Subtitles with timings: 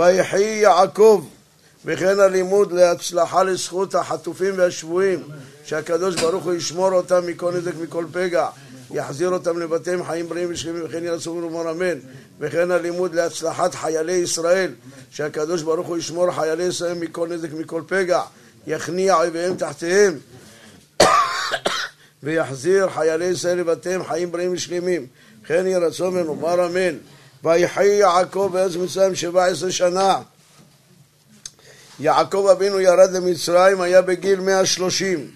[0.00, 1.24] ויחי יעקב
[1.84, 5.22] וכן הלימוד להצלחה לזכות החטופים והשבויים
[5.64, 8.48] שהקדוש ברוך הוא ישמור אותם מכל נזק מכל פגע
[8.90, 11.98] יחזיר אותם לבתיהם חיים בריאים ושלמים וכן ירצו ולאמור אמן.
[12.38, 14.70] וכן הלימוד להצלחת חיילי ישראל
[15.10, 18.22] שהקדוש ברוך הוא ישמור חיילי ישראל מכל נזק מכל פגע
[18.66, 20.18] יכניע אויביהם תחתיהם
[22.22, 25.06] ויחזיר חיילי ישראל לבתיהם חיים בריאים ושלמים
[25.46, 26.96] כן יהי רצון ונאמר אמן
[27.44, 30.18] ויחי יעקב בארץ מצרים שבע עשרה שנה.
[32.00, 35.30] יעקב אבינו ירד למצרים היה בגיל מאה שלושים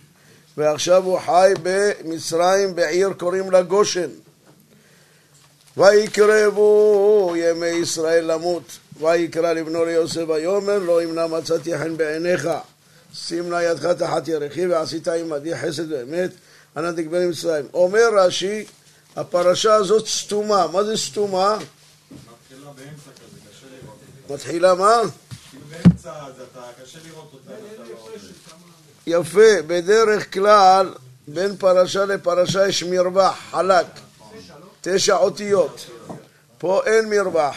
[0.57, 4.09] ועכשיו הוא חי במצרים בעיר קוראים לה גושן.
[5.77, 8.79] ויקרבו ימי ישראל למות.
[9.01, 12.49] ויקרא לבנו ליוסף ויאמר לא אם נא מצאתי חן בעיניך
[13.15, 16.31] שים נא ידך תחת ירכי ועשית עמדי חסד ואמת
[16.77, 18.65] אנא תגבר למצרים אומר רש"י
[19.17, 20.67] הפרשה הזאת סתומה.
[20.73, 21.59] מה זה סתומה?
[22.77, 24.35] באמצע כזה, קשה לראות אותה.
[24.35, 25.01] מתחילה מה?
[25.51, 27.51] כאילו באמצע, אז אתה, קשה לראות אותה.
[27.75, 27.83] אתה
[29.07, 29.21] לא.
[29.21, 30.95] יפה, בדרך כלל
[31.29, 33.87] בין פרשה לפרשה יש מרווח, חלק,
[34.81, 35.87] תשע אותיות.
[36.59, 37.57] פה אין מרווח.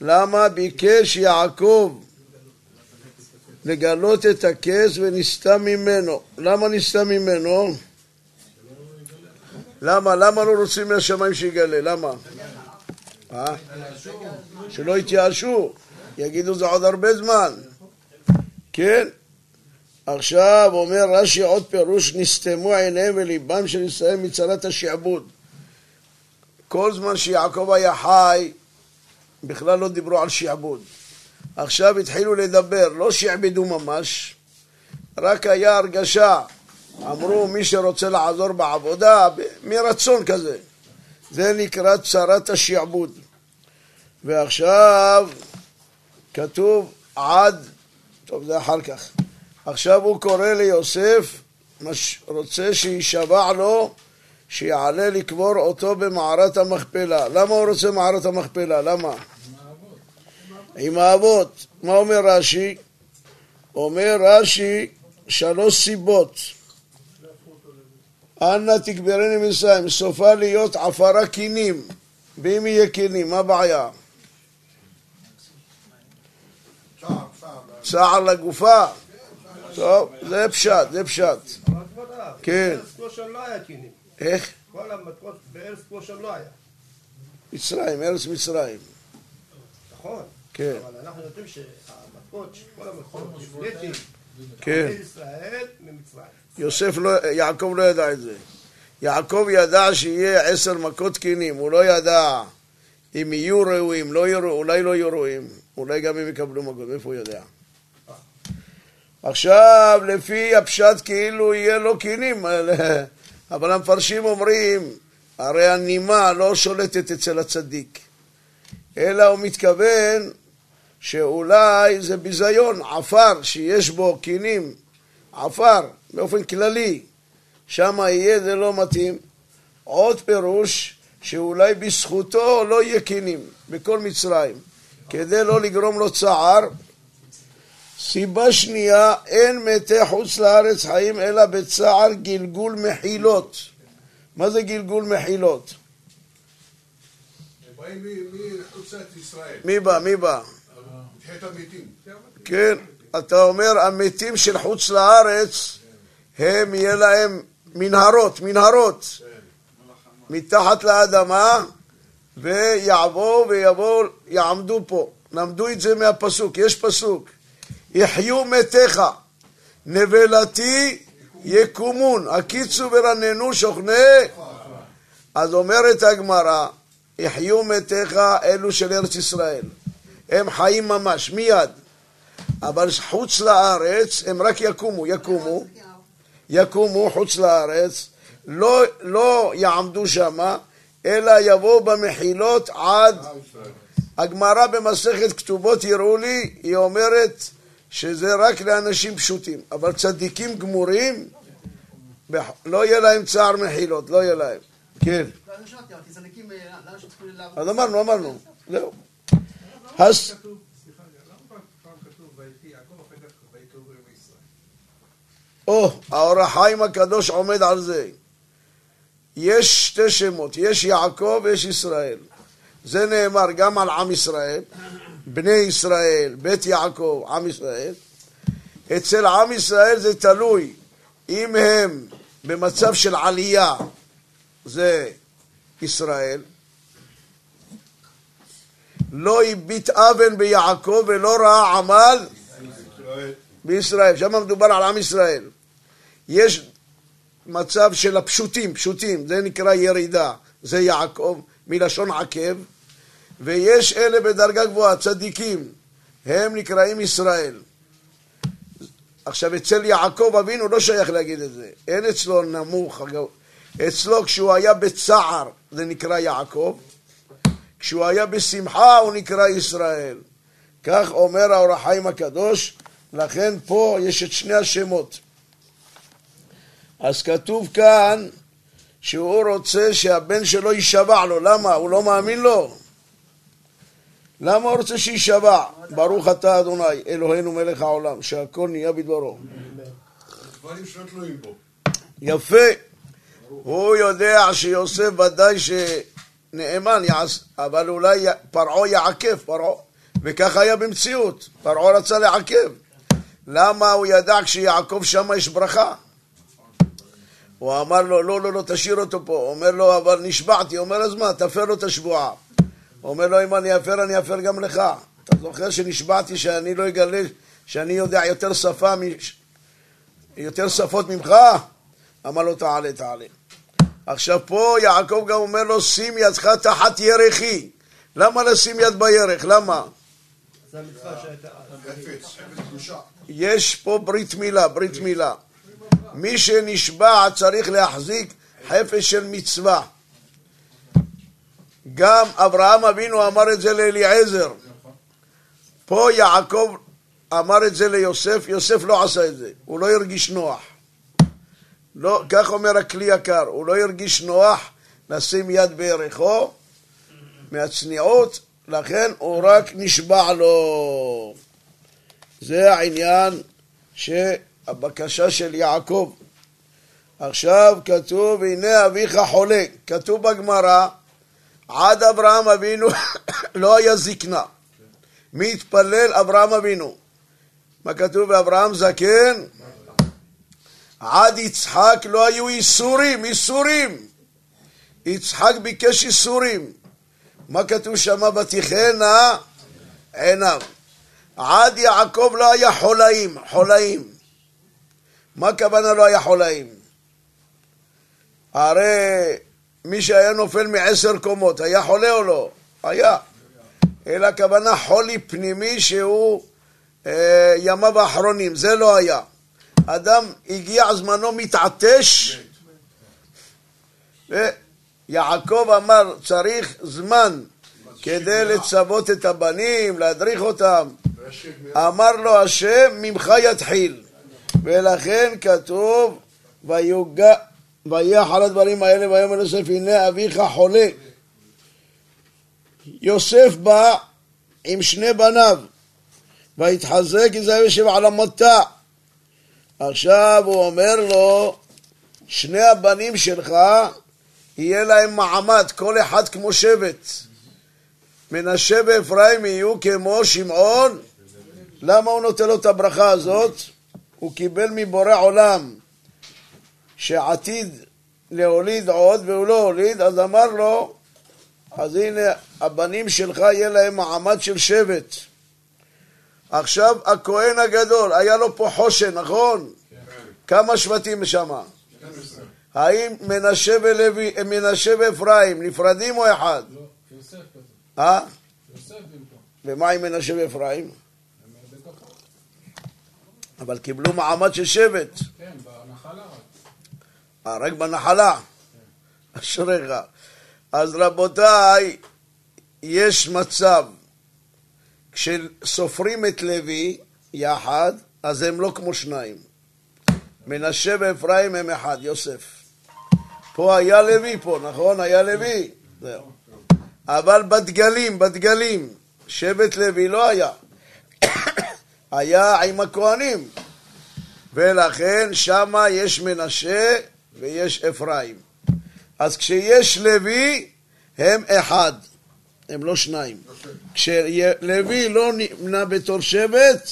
[0.00, 2.00] למה ביקש יעקב
[3.64, 6.22] לגלות את הכס ונסתה ממנו?
[6.38, 7.74] למה נסתה ממנו?
[9.82, 10.16] למה?
[10.16, 11.80] למה לא רוצים מהשמיים שיגלה?
[11.80, 12.12] למה?
[13.32, 13.54] אה?
[14.68, 15.72] שלא יתייאשו,
[16.18, 17.52] יגידו זה עוד הרבה זמן.
[18.72, 19.08] כן?
[20.06, 25.28] עכשיו אומר רש"י עוד פירוש, נסתמו עיניהם וליבם של ישראל מצרת השעבוד.
[26.68, 28.52] כל זמן שיעקב היה חי,
[29.44, 30.80] בכלל לא דיברו על שעבוד.
[31.56, 34.34] עכשיו התחילו לדבר, לא שעבדו ממש,
[35.18, 36.40] רק היה הרגשה.
[37.02, 39.28] אמרו מי שרוצה לעזור בעבודה,
[39.64, 40.56] מרצון כזה.
[41.30, 43.18] זה נקרא צרת השעבוד.
[44.24, 45.28] ועכשיו
[46.34, 47.66] כתוב עד,
[48.24, 49.10] טוב זה אחר כך.
[49.66, 51.40] עכשיו הוא קורא ליוסף,
[51.80, 53.94] מש- רוצה שיישבע לו
[54.48, 57.28] שיעלה לקבור אותו במערת המכפלה.
[57.28, 58.82] למה הוא רוצה מערת המכפלה?
[58.82, 59.12] למה?
[60.76, 61.66] עם האבות.
[61.82, 62.76] מה אומר רש"י?
[63.74, 64.86] אומר רש"י
[65.28, 66.40] שלוש סיבות.
[68.42, 71.88] אנא תגברני מצרים, סופה להיות עפרה קינים.
[72.38, 73.88] ואם יהיה קינים, מה הבעיה?
[77.82, 78.86] צער לגופה?
[79.74, 81.38] טוב, זה פשט, זה פשט.
[82.42, 82.78] כן.
[84.20, 84.52] איך?
[84.72, 86.48] כל המכות בארץ גושן לא היה.
[87.52, 88.78] מצרים, ארץ מצרים.
[89.92, 90.22] נכון.
[90.52, 93.92] כן, אבל אנחנו יודעים שהמכות, כל המכות, נפלטים,
[94.60, 94.86] כן.
[94.90, 96.39] עמי ישראל ממצרים.
[96.58, 98.34] יוסף לא, יעקב לא ידע את זה.
[99.02, 102.42] יעקב ידע שיהיה עשר מכות קינים, הוא לא ידע
[103.14, 107.08] אם יהיו ראויים, לא יהיו, אולי לא יהיו ראויים, אולי גם אם יקבלו מכות, מאיפה
[107.08, 107.40] הוא יודע?
[109.22, 112.46] עכשיו, לפי הפשט כאילו יהיה לו קינים,
[113.50, 114.82] אבל המפרשים אומרים,
[115.38, 117.98] הרי הנימה לא שולטת אצל הצדיק,
[118.98, 120.30] אלא הוא מתכוון
[121.00, 124.74] שאולי זה ביזיון, עפר שיש בו קינים,
[125.32, 125.80] עפר,
[126.14, 127.02] באופן כללי,
[127.66, 129.18] שם יהיה זה לא מתאים.
[129.84, 134.58] עוד פירוש שאולי בזכותו לא יהיה קינים בכל מצרים,
[135.08, 136.68] כדי לא לגרום לו צער.
[137.98, 143.56] סיבה שנייה, אין מתי חוץ לארץ חיים אלא בצער גלגול מחילות.
[144.36, 145.74] מה זה גלגול מחילות?
[149.64, 149.98] מי בא?
[149.98, 150.42] מי בא?
[152.44, 152.74] כן,
[153.18, 155.79] אתה אומר המתים של חוץ לארץ
[156.40, 157.42] הם יהיה להם
[157.74, 159.18] מנהרות, מנהרות.
[160.30, 161.64] מתחת לאדמה
[162.36, 165.10] ויעברו ויבואו, יעמדו פה.
[165.32, 167.28] למדו את זה מהפסוק, יש פסוק.
[167.94, 169.00] יחיו מתיך,
[169.86, 170.98] נבלתי
[171.44, 173.92] יקומון, הקיצו ורננו שוכני
[175.34, 176.66] אז אומרת הגמרא,
[177.18, 179.64] יחיו מתיך אלו של ארץ ישראל,
[180.28, 181.70] הם חיים ממש, מיד,
[182.62, 185.64] אבל חוץ לארץ הם רק יקומו, יקומו,
[186.50, 188.08] יקומו חוץ לארץ,
[188.46, 190.58] לא, לא יעמדו שמה,
[191.06, 193.16] אלא יבואו במחילות עד...
[194.18, 197.42] הגמרא במסכת כתובות יראו לי, היא אומרת
[197.90, 201.28] שזה רק לאנשים פשוטים, אבל צדיקים גמורים,
[202.66, 204.58] לא יהיה להם צער מחילות, לא יהיה להם.
[205.04, 205.54] כן, לא,
[206.10, 206.56] צדיקים, אה?
[207.56, 208.38] אז אמרנו, אמרנו,
[208.70, 208.92] זהו.
[209.98, 214.38] אז כתוב, סליחה, למה פעם פעם כתוב ויהי יעקב אחרי כך ויקראו ימי ישראל?
[215.68, 218.08] או, האור החיים הקדוש עומד על זה.
[219.36, 222.18] יש שתי שמות, יש יעקב ויש ישראל.
[222.84, 224.62] זה נאמר גם על עם ישראל
[225.26, 227.94] בני ישראל, בית יעקב, עם ישראל,
[228.96, 230.72] אצל עם ישראל זה תלוי
[231.28, 232.06] אם הם
[232.44, 233.74] במצב של עלייה,
[234.64, 235.10] זה
[235.82, 236.40] ישראל,
[239.12, 242.26] לא הביט אבן ביעקב ולא ראה עמל.
[243.64, 245.44] בישראל, שם מדובר על עם ישראל.
[246.28, 246.70] יש
[247.46, 252.56] מצב של הפשוטים, פשוטים, זה נקרא ירידה, זה יעקב, מלשון עקב,
[253.40, 255.68] ויש אלה בדרגה גבוהה, צדיקים,
[256.26, 257.54] הם נקראים ישראל.
[259.24, 263.02] עכשיו, אצל יעקב אבינו לא שייך להגיד את זה, אין אצלו נמוך.
[263.88, 266.78] אצלו כשהוא היה בצער זה נקרא יעקב,
[267.78, 270.18] כשהוא היה בשמחה הוא נקרא ישראל.
[270.84, 272.78] כך אומר האור החיים הקדוש,
[273.12, 275.18] לכן פה יש את שני השמות.
[277.00, 278.28] אז כתוב כאן
[279.00, 281.74] שהוא רוצה שהבן שלו יישבע לו, למה?
[281.74, 282.76] הוא לא מאמין לו?
[284.40, 285.64] למה הוא רוצה שיישבע?
[285.90, 289.38] ברוך אתה אדוני, אלוהינו מלך העולם, שהכל נהיה בדברו.
[292.22, 292.56] יפה.
[293.48, 297.02] הוא יודע שיוסף ודאי שנאמן
[297.58, 299.74] אבל אולי פרעה יעכב, פרעה.
[300.22, 302.72] וכך היה במציאות, פרעה רצה לעכב.
[303.52, 305.94] למה הוא ידע כשיעקב שם יש ברכה?
[307.58, 309.46] הוא אמר לו, לא, לא, לא, תשאיר אותו פה.
[309.50, 310.78] אומר לו, אבל נשבעתי.
[310.78, 312.30] אומר, אז מה, תפר לו את השבועה.
[313.04, 314.82] אומר לו, אם אני אפר, אני אפר גם לך.
[315.24, 317.22] אתה זוכר שנשבעתי שאני לא אגלה,
[317.66, 319.00] שאני יודע יותר שפה, מ...
[320.36, 321.34] יותר שפות ממך?
[322.26, 323.26] אמר לו, תעלה, תעלה.
[324.06, 327.70] עכשיו פה יעקב גם אומר לו, שים ידך תחת ירחי.
[328.16, 329.44] למה לשים יד בירך?
[329.44, 329.82] למה?
[333.28, 335.34] יש פה ברית מילה, ברית מילה.
[336.14, 338.34] מי שנשבע צריך להחזיק
[338.68, 339.82] חפש של מצווה.
[341.94, 344.52] גם אברהם אבינו אמר את זה לאליעזר.
[345.86, 346.76] פה יעקב
[347.32, 350.60] אמר את זה ליוסף, יוסף לא עשה את זה, הוא לא הרגיש נוח.
[351.94, 354.70] לא, כך אומר הכלי יקר, הוא לא הרגיש נוח
[355.10, 356.52] לשים יד בירכו
[357.50, 361.34] מהצניעות, לכן הוא רק נשבע לו.
[362.40, 363.42] זה העניין
[363.94, 366.12] שהבקשה של יעקב.
[367.18, 369.64] עכשיו כתוב, הנה אביך חולה.
[369.86, 370.88] כתוב בגמרא,
[371.68, 372.86] עד אברהם אבינו
[373.54, 374.42] לא היה זקנה.
[375.32, 376.12] מי התפלל?
[376.12, 376.96] אברהם אבינו.
[377.84, 379.44] מה כתוב באברהם זקן?
[381.00, 384.06] עד יצחק לא היו איסורים, איסורים.
[385.06, 386.72] יצחק ביקש איסורים.
[387.50, 388.22] מה כתוב שם?
[388.22, 389.36] ותיכנה
[390.12, 390.60] עיניו.
[391.36, 394.08] עד יעקב לא היה חולאים, חולאים.
[395.36, 396.68] מה הכוונה לא היה חולאים?
[398.54, 399.36] הרי
[399.84, 402.50] מי שהיה נופל מעשר קומות, היה חולה או לא?
[402.82, 403.16] היה.
[404.06, 406.42] אלא הכוונה חולי פנימי שהוא
[407.06, 409.20] אה, ימיו האחרונים, זה לא היה.
[409.86, 412.38] אדם הגיע זמנו מתעטש,
[415.10, 417.40] ויעקב אמר צריך זמן
[418.02, 420.88] כדי לצוות את הבנים, להדריך אותם.
[421.76, 424.02] אמר לו השם, ממך יתחיל.
[424.62, 426.18] ולכן כתוב,
[427.86, 430.86] ויח על הדברים האלה, ויאמר יוסף, הנה אביך חולה.
[433.02, 433.94] יוסף בא
[434.64, 435.58] עם שני בניו,
[436.58, 438.60] ויתחזק יזהר יושב על המטע.
[439.78, 441.56] עכשיו הוא אומר לו,
[442.26, 443.52] שני הבנים שלך,
[444.60, 447.06] יהיה להם מעמד, כל אחד כמו שבט.
[448.30, 450.98] מנשה ואפרים יהיו כמו שמעון.
[451.82, 453.54] למה הוא נותן לו את הברכה הזאת?
[454.18, 455.74] הוא קיבל מבורא עולם
[456.96, 457.84] שעתיד
[458.30, 460.94] להוליד עוד והוא לא הוליד, אז אמר לו,
[461.70, 465.14] אז הנה הבנים שלך יהיה להם מעמד של שבט.
[466.50, 469.70] עכשיו הכהן הגדול, היה לו פה חושן, נכון?
[470.46, 471.62] כמה שבטים שמה?
[472.74, 476.62] האם מנשה ולוי, מנשה ואפרים נפרדים או אחד?
[476.70, 477.62] לא, יוסף כזה.
[477.98, 478.20] אה?
[478.74, 479.38] יוסף במקום.
[479.64, 480.90] ומה עם מנשה ואפרים?
[481.72, 482.06] בתוכו.
[483.60, 486.66] אבל קיבלו מעמד של שבט, כן, בנחלה רק.
[487.46, 488.40] אה, רק בנחלה.
[489.38, 489.92] אשריך.
[490.72, 491.96] אז רבותיי,
[492.82, 493.86] יש מצב,
[495.12, 496.98] כשסופרים את לוי
[497.34, 499.36] יחד, אז הם לא כמו שניים.
[500.46, 502.59] מנשה ואפרים הם אחד, יוסף.
[503.54, 505.00] פה היה לוי פה, נכון?
[505.00, 505.70] היה לוי.
[506.00, 506.32] זהו.
[507.08, 508.88] אבל בדגלים, בדגלים,
[509.26, 510.50] שבט לוי לא היה.
[512.12, 513.48] היה עם הכהנים.
[514.54, 516.96] ולכן שמה יש מנשה
[517.40, 518.36] ויש אפרים.
[519.18, 520.68] אז כשיש לוי,
[521.18, 521.92] הם אחד.
[522.68, 523.36] הם לא שניים.
[523.94, 526.90] כשלוי לא נמנה בתור שבט,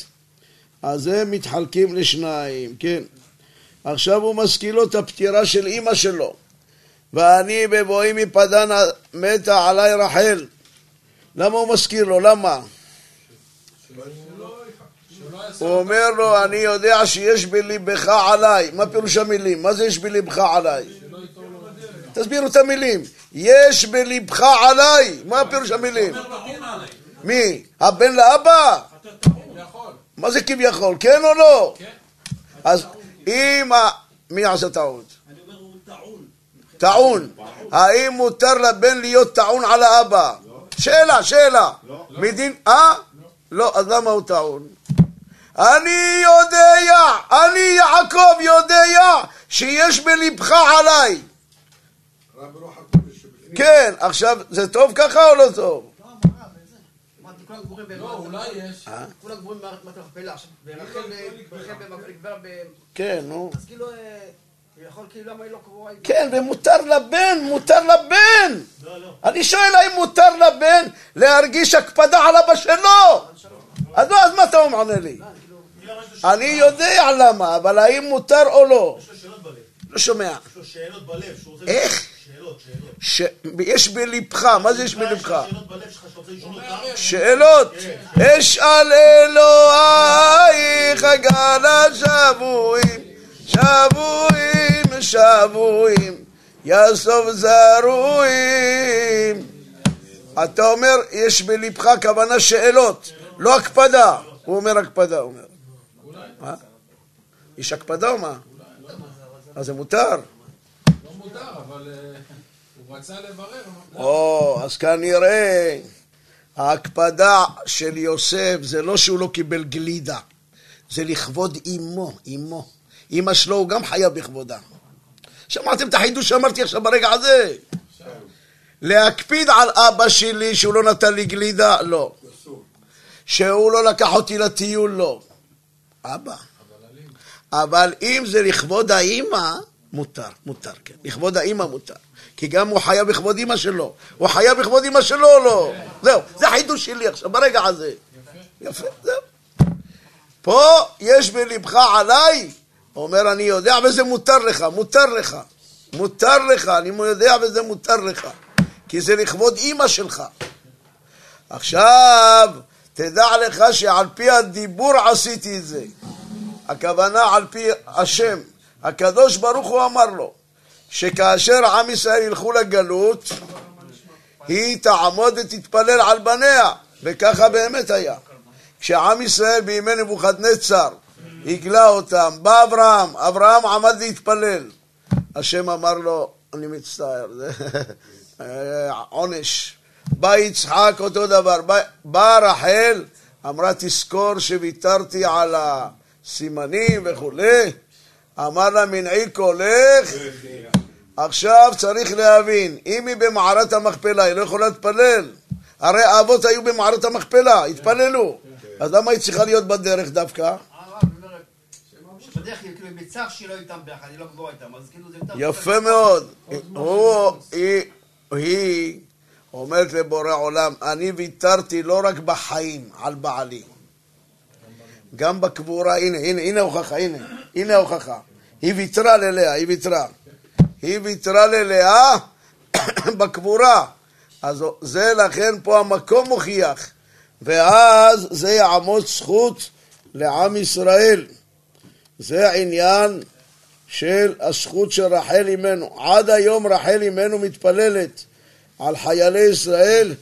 [0.83, 3.03] אז הם מתחלקים לשניים, כן.
[3.85, 6.37] עכשיו הוא מזכיר לו את הפטירה של אימא שלו.
[7.13, 8.69] ואני בבואי מפדן
[9.15, 10.47] מתה עליי רחל.
[11.37, 12.21] למה הוא מזכיר לו?
[12.21, 12.61] למה?
[15.59, 18.71] הוא אומר לו, אני יודע שיש בליבך עליי.
[18.73, 19.63] מה פירוש המילים?
[19.63, 20.85] מה זה יש בליבך עליי?
[22.13, 23.03] תסבירו את המילים.
[23.33, 25.19] יש בליבך עליי.
[25.25, 26.15] מה פירוש המילים?
[27.25, 27.63] מי?
[27.81, 28.79] הבן לאבא?
[30.17, 30.97] מה זה כביכול?
[31.01, 31.75] כן או לא?
[32.65, 32.85] אז
[33.27, 33.71] אם...
[34.31, 35.18] מי עשה טעות?
[36.79, 37.31] טעון.
[37.73, 40.35] האם מותר לבן להיות טעון על האבא?
[40.79, 41.71] שאלה, שאלה.
[42.11, 42.55] מדין...
[42.69, 42.95] אה?
[43.53, 44.67] לא, אז למה הוא טעון?
[45.59, 46.97] אני יודע,
[47.33, 48.83] אני יעקב יודע
[49.49, 51.21] שיש בלבך עליי.
[53.57, 55.91] כן, עכשיו, זה טוב ככה או לא טוב?
[56.01, 56.07] לא.
[57.23, 57.93] אמרתי, כולם גבורים ב...
[57.93, 58.89] לא, אולי יש.
[59.23, 60.33] כולם גבורים במערכת מכפלה.
[60.33, 61.85] עכשיו, ורחל ב- רחל
[62.43, 62.49] ב-.
[62.95, 63.51] כן, נו.
[63.57, 64.19] אז כאילו, אה,
[64.87, 65.93] יכול כאילו, למה היא לא קבועה?
[66.05, 68.61] כן, ומותר לבן, מותר לבן.
[69.25, 73.25] אני שואל האם מותר לבן להרגיש הקפדה על אבא שלו?
[73.95, 75.19] אז לא, אז מה אתה עונה לי?
[76.25, 78.99] אני יודע למה, אבל האם מותר או לא?
[79.01, 79.55] יש לו שאלות בלב.
[79.91, 80.33] לא שומע.
[80.51, 81.23] יש לו שאלות בלב.
[81.43, 81.65] שהוא רוצה...
[81.67, 82.07] איך?
[82.27, 82.95] שאלות, שאלות.
[83.01, 83.23] ש...
[83.61, 85.43] יש בלבך, מה זה יש לך בלבך?
[86.97, 86.97] שאלות?
[86.97, 87.73] שאלות.
[88.39, 93.01] אשאל אלוהיך גלה שבויים,
[93.49, 96.25] שבויים, שבויים,
[96.65, 98.27] יאסוף זרועים.
[100.45, 104.19] אתה אומר, יש בלבך כוונה שאלות, לא הקפדה.
[104.45, 105.45] הוא אומר הקפדה, הוא אומר.
[106.41, 106.55] מה?
[107.59, 108.39] יש הקפדה או מה?
[109.55, 110.11] אז זה מותר.
[110.11, 112.19] לא מותר, אבל אה,
[112.87, 113.63] הוא רצה לברר.
[113.95, 115.79] או, אז כנראה
[116.57, 120.19] ההקפדה של יוסף זה לא שהוא לא קיבל גלידה,
[120.91, 122.78] זה לכבוד אמו, אמו.
[123.13, 124.59] אמא שלו הוא גם חיה בכבודה.
[125.49, 127.57] שמעתם את החידוש שאמרתי עכשיו ברגע הזה?
[128.83, 131.83] להקפיד על אבא שלי שהוא לא נתן לי גלידה?
[131.83, 132.13] לא.
[133.27, 134.91] שהוא לא לקח אותי לטיול?
[134.91, 135.21] לא.
[136.05, 136.35] אבא.
[137.53, 139.53] אבל אם זה לכבוד האימא,
[139.93, 140.95] מותר, מותר, כן.
[141.05, 141.95] לכבוד האימא מותר.
[142.37, 143.95] כי גם הוא חיה בכבוד אימא שלו.
[144.19, 145.73] הוא חיה בכבוד אימא שלו או לא?
[146.03, 147.93] זהו, זה החידוש שלי עכשיו, ברגע הזה.
[148.61, 149.21] יפה, זהו.
[150.43, 150.63] פה
[151.01, 152.51] יש בלבך עליי,
[153.03, 155.37] אומר, אני יודע וזה מותר לך, מותר לך.
[155.93, 158.29] מותר לך, אני יודע וזה מותר לך.
[158.89, 160.23] כי זה לכבוד אימא שלך.
[161.51, 162.49] עכשיו,
[162.95, 165.83] תדע לך שעל פי הדיבור עשיתי את זה.
[166.69, 168.39] הכוונה על פי השם.
[168.83, 170.33] הקדוש ברוך הוא אמר לו,
[170.91, 173.33] שכאשר עם ישראל ילכו לגלות,
[174.49, 178.15] היא תעמוד ותתפלל על בניה, וככה באמת היה.
[178.81, 180.89] כשעם ישראל בימי נבוכדנצר
[181.47, 184.71] הגלה אותם, בא אברהם, אברהם עמד להתפלל.
[185.37, 187.51] השם אמר לו, אני מצטער, זה
[189.09, 189.77] עונש.
[190.13, 191.61] בא יצחק אותו דבר,
[192.05, 193.05] בא רחל,
[193.49, 197.73] אמרה תזכור שוויתרתי על הסימנים וכולי,
[198.39, 200.13] אמר לה מנעי קולך,
[201.17, 205.31] עכשיו צריך להבין, אם היא במערת המכפלה, היא לא יכולה להתפלל.
[205.81, 208.39] הרי האבות היו במערת המכפלה, התפללו.
[208.81, 210.57] אז למה היא צריכה להיות בדרך דווקא?
[212.57, 215.35] כלל, כאילו, בצער שהיא לא איתם ביחד, היא לא גבוהה איתם, אז כאילו זה יותר...
[215.37, 216.35] יפה מאוד.
[216.75, 217.83] הוא, היא,
[218.33, 219.01] היא
[219.53, 223.63] אומרת לבורא עולם, אני ויתרתי לא רק בחיים על בעלי,
[225.17, 227.19] גם בקבורה, הנה, הנה, הנה ההוכחה, הנה,
[227.55, 228.19] הנה ההוכחה.
[228.63, 230.07] היא ויתרה ללאה, היא ויתרה.
[230.83, 232.17] היא ויתרה ללאה
[233.19, 233.87] בקבורה.
[234.43, 236.91] אז זה לכן פה המקום מוכיח.
[237.43, 239.71] ואז זה יעמוד זכות
[240.15, 241.27] לעם ישראל.
[242.19, 243.23] זה העניין
[243.87, 246.01] של הזכות של רחל אימנו.
[246.01, 248.25] עד היום רחל אימנו מתפללת
[248.79, 250.15] על חיילי ישראל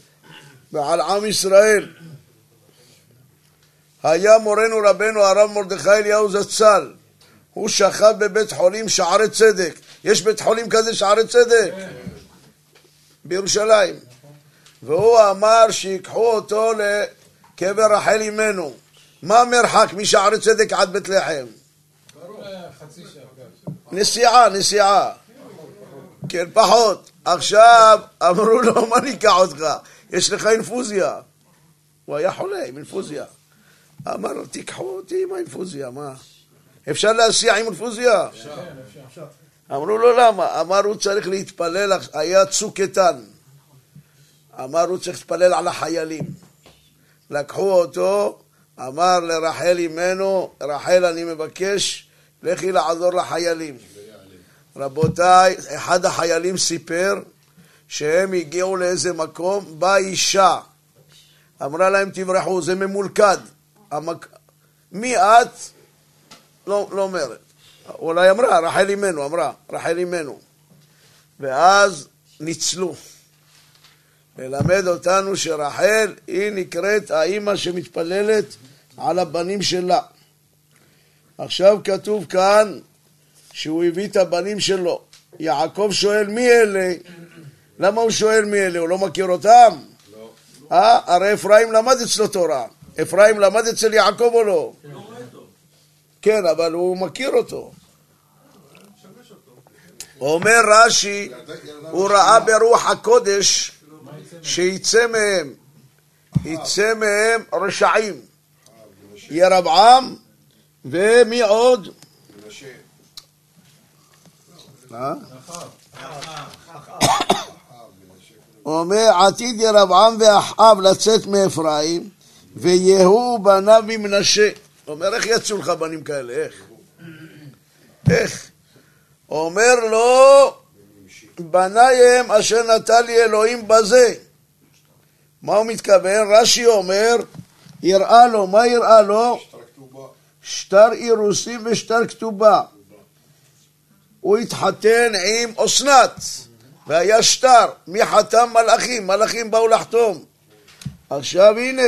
[0.73, 1.89] ועל עם ישראל.
[4.03, 6.93] היה מורנו רבנו הרב מרדכי אליהו זצ"ל,
[7.53, 9.75] הוא שכב בבית חולים שערי צדק.
[10.05, 11.73] יש בית חולים כזה שערי צדק?
[13.25, 13.95] בירושלים.
[14.83, 18.75] והוא אמר שיקחו אותו לקבר רחל אימנו.
[19.23, 21.47] מה המרחק משערי צדק עד בית לחם?
[22.43, 23.23] אה, חצי שעה.
[23.37, 23.86] כן.
[23.97, 25.11] נסיעה, נסיעה.
[26.29, 27.11] כן, פחות.
[27.25, 29.65] עכשיו אמרו לו, מה ניקח אותך?
[30.11, 31.21] יש לך אינפוזיה.
[32.05, 33.25] הוא היה חולה עם אינפוזיה.
[34.09, 36.15] אמר לו, תיקחו אותי עם האינפוזיה, מה?
[36.91, 38.29] אפשר להסיע עם אינפוזיה?
[39.71, 40.61] אמרו לו, למה?
[40.61, 43.21] אמר, הוא צריך להתפלל, היה צוק איתן.
[44.65, 46.25] אמר הוא צריך להתפלל על החיילים.
[47.31, 48.39] לקחו אותו,
[48.81, 52.06] אמר לרחל אמנו, רחל אני מבקש,
[52.43, 53.79] לכי לעזור לחיילים.
[54.77, 57.15] רבותיי, אחד החיילים סיפר
[57.89, 60.59] שהם הגיעו לאיזה מקום, באה אישה,
[61.63, 63.39] אמרה להם תברחו, זה ממולכד.
[63.91, 64.29] המק...
[64.93, 65.49] מי את?
[66.67, 67.39] לא, לא אומרת.
[67.99, 70.39] אולי אמרה, רחל אמנו, אמרה, רחל אמנו.
[71.41, 72.09] ואז
[72.41, 72.95] ניצלו.
[74.39, 78.45] ללמד אותנו שרחל היא נקראת האימא שמתפללת
[78.97, 80.01] על הבנים שלה.
[81.39, 82.79] עכשיו כתוב כאן
[83.53, 85.01] שהוא הביא את הבנים שלו.
[85.41, 86.93] יעקב שואל מי אלה?
[87.79, 88.79] למה הוא שואל מי אלה?
[88.79, 89.69] הוא לא מכיר אותם?
[90.13, 90.31] לא.
[90.73, 91.01] אה?
[91.07, 92.67] הרי אפרים למד אצלו תורה.
[93.03, 94.73] אפרים למד אצל יעקב או לא?
[96.23, 97.73] כן, אבל הוא מכיר אותו.
[100.21, 101.31] אומר רש"י,
[101.91, 103.73] הוא ראה ברוח הקודש
[104.43, 105.55] שיצא מהם,
[106.45, 108.21] יצא מהם רשעים.
[109.31, 110.17] ירבעם
[110.91, 111.89] ומי עוד?
[118.67, 122.09] אומר עתיד ירבעם ואחאב לצאת מאפרים
[122.57, 124.51] ויהוא בניו ממנשה.
[124.89, 126.33] אומר איך יצאו לך בנים כאלה?
[126.33, 126.55] איך?
[128.11, 128.51] איך?
[129.29, 130.55] אומר לו
[131.39, 134.15] בניי הם אשר נתן לי אלוהים בזה.
[135.43, 136.35] מה הוא מתכוון?
[136.35, 137.17] רש"י אומר
[137.83, 139.41] יראה לו, מה יראה לו?
[140.49, 142.63] שטר אירוסים ושטר כתובה.
[144.21, 146.21] הוא התחתן עם אסנת,
[146.87, 147.67] והיה שטר.
[147.87, 148.49] מי חתם?
[148.55, 150.25] מלאכים, מלאכים באו לחתום.
[151.11, 151.83] עכשיו הנה,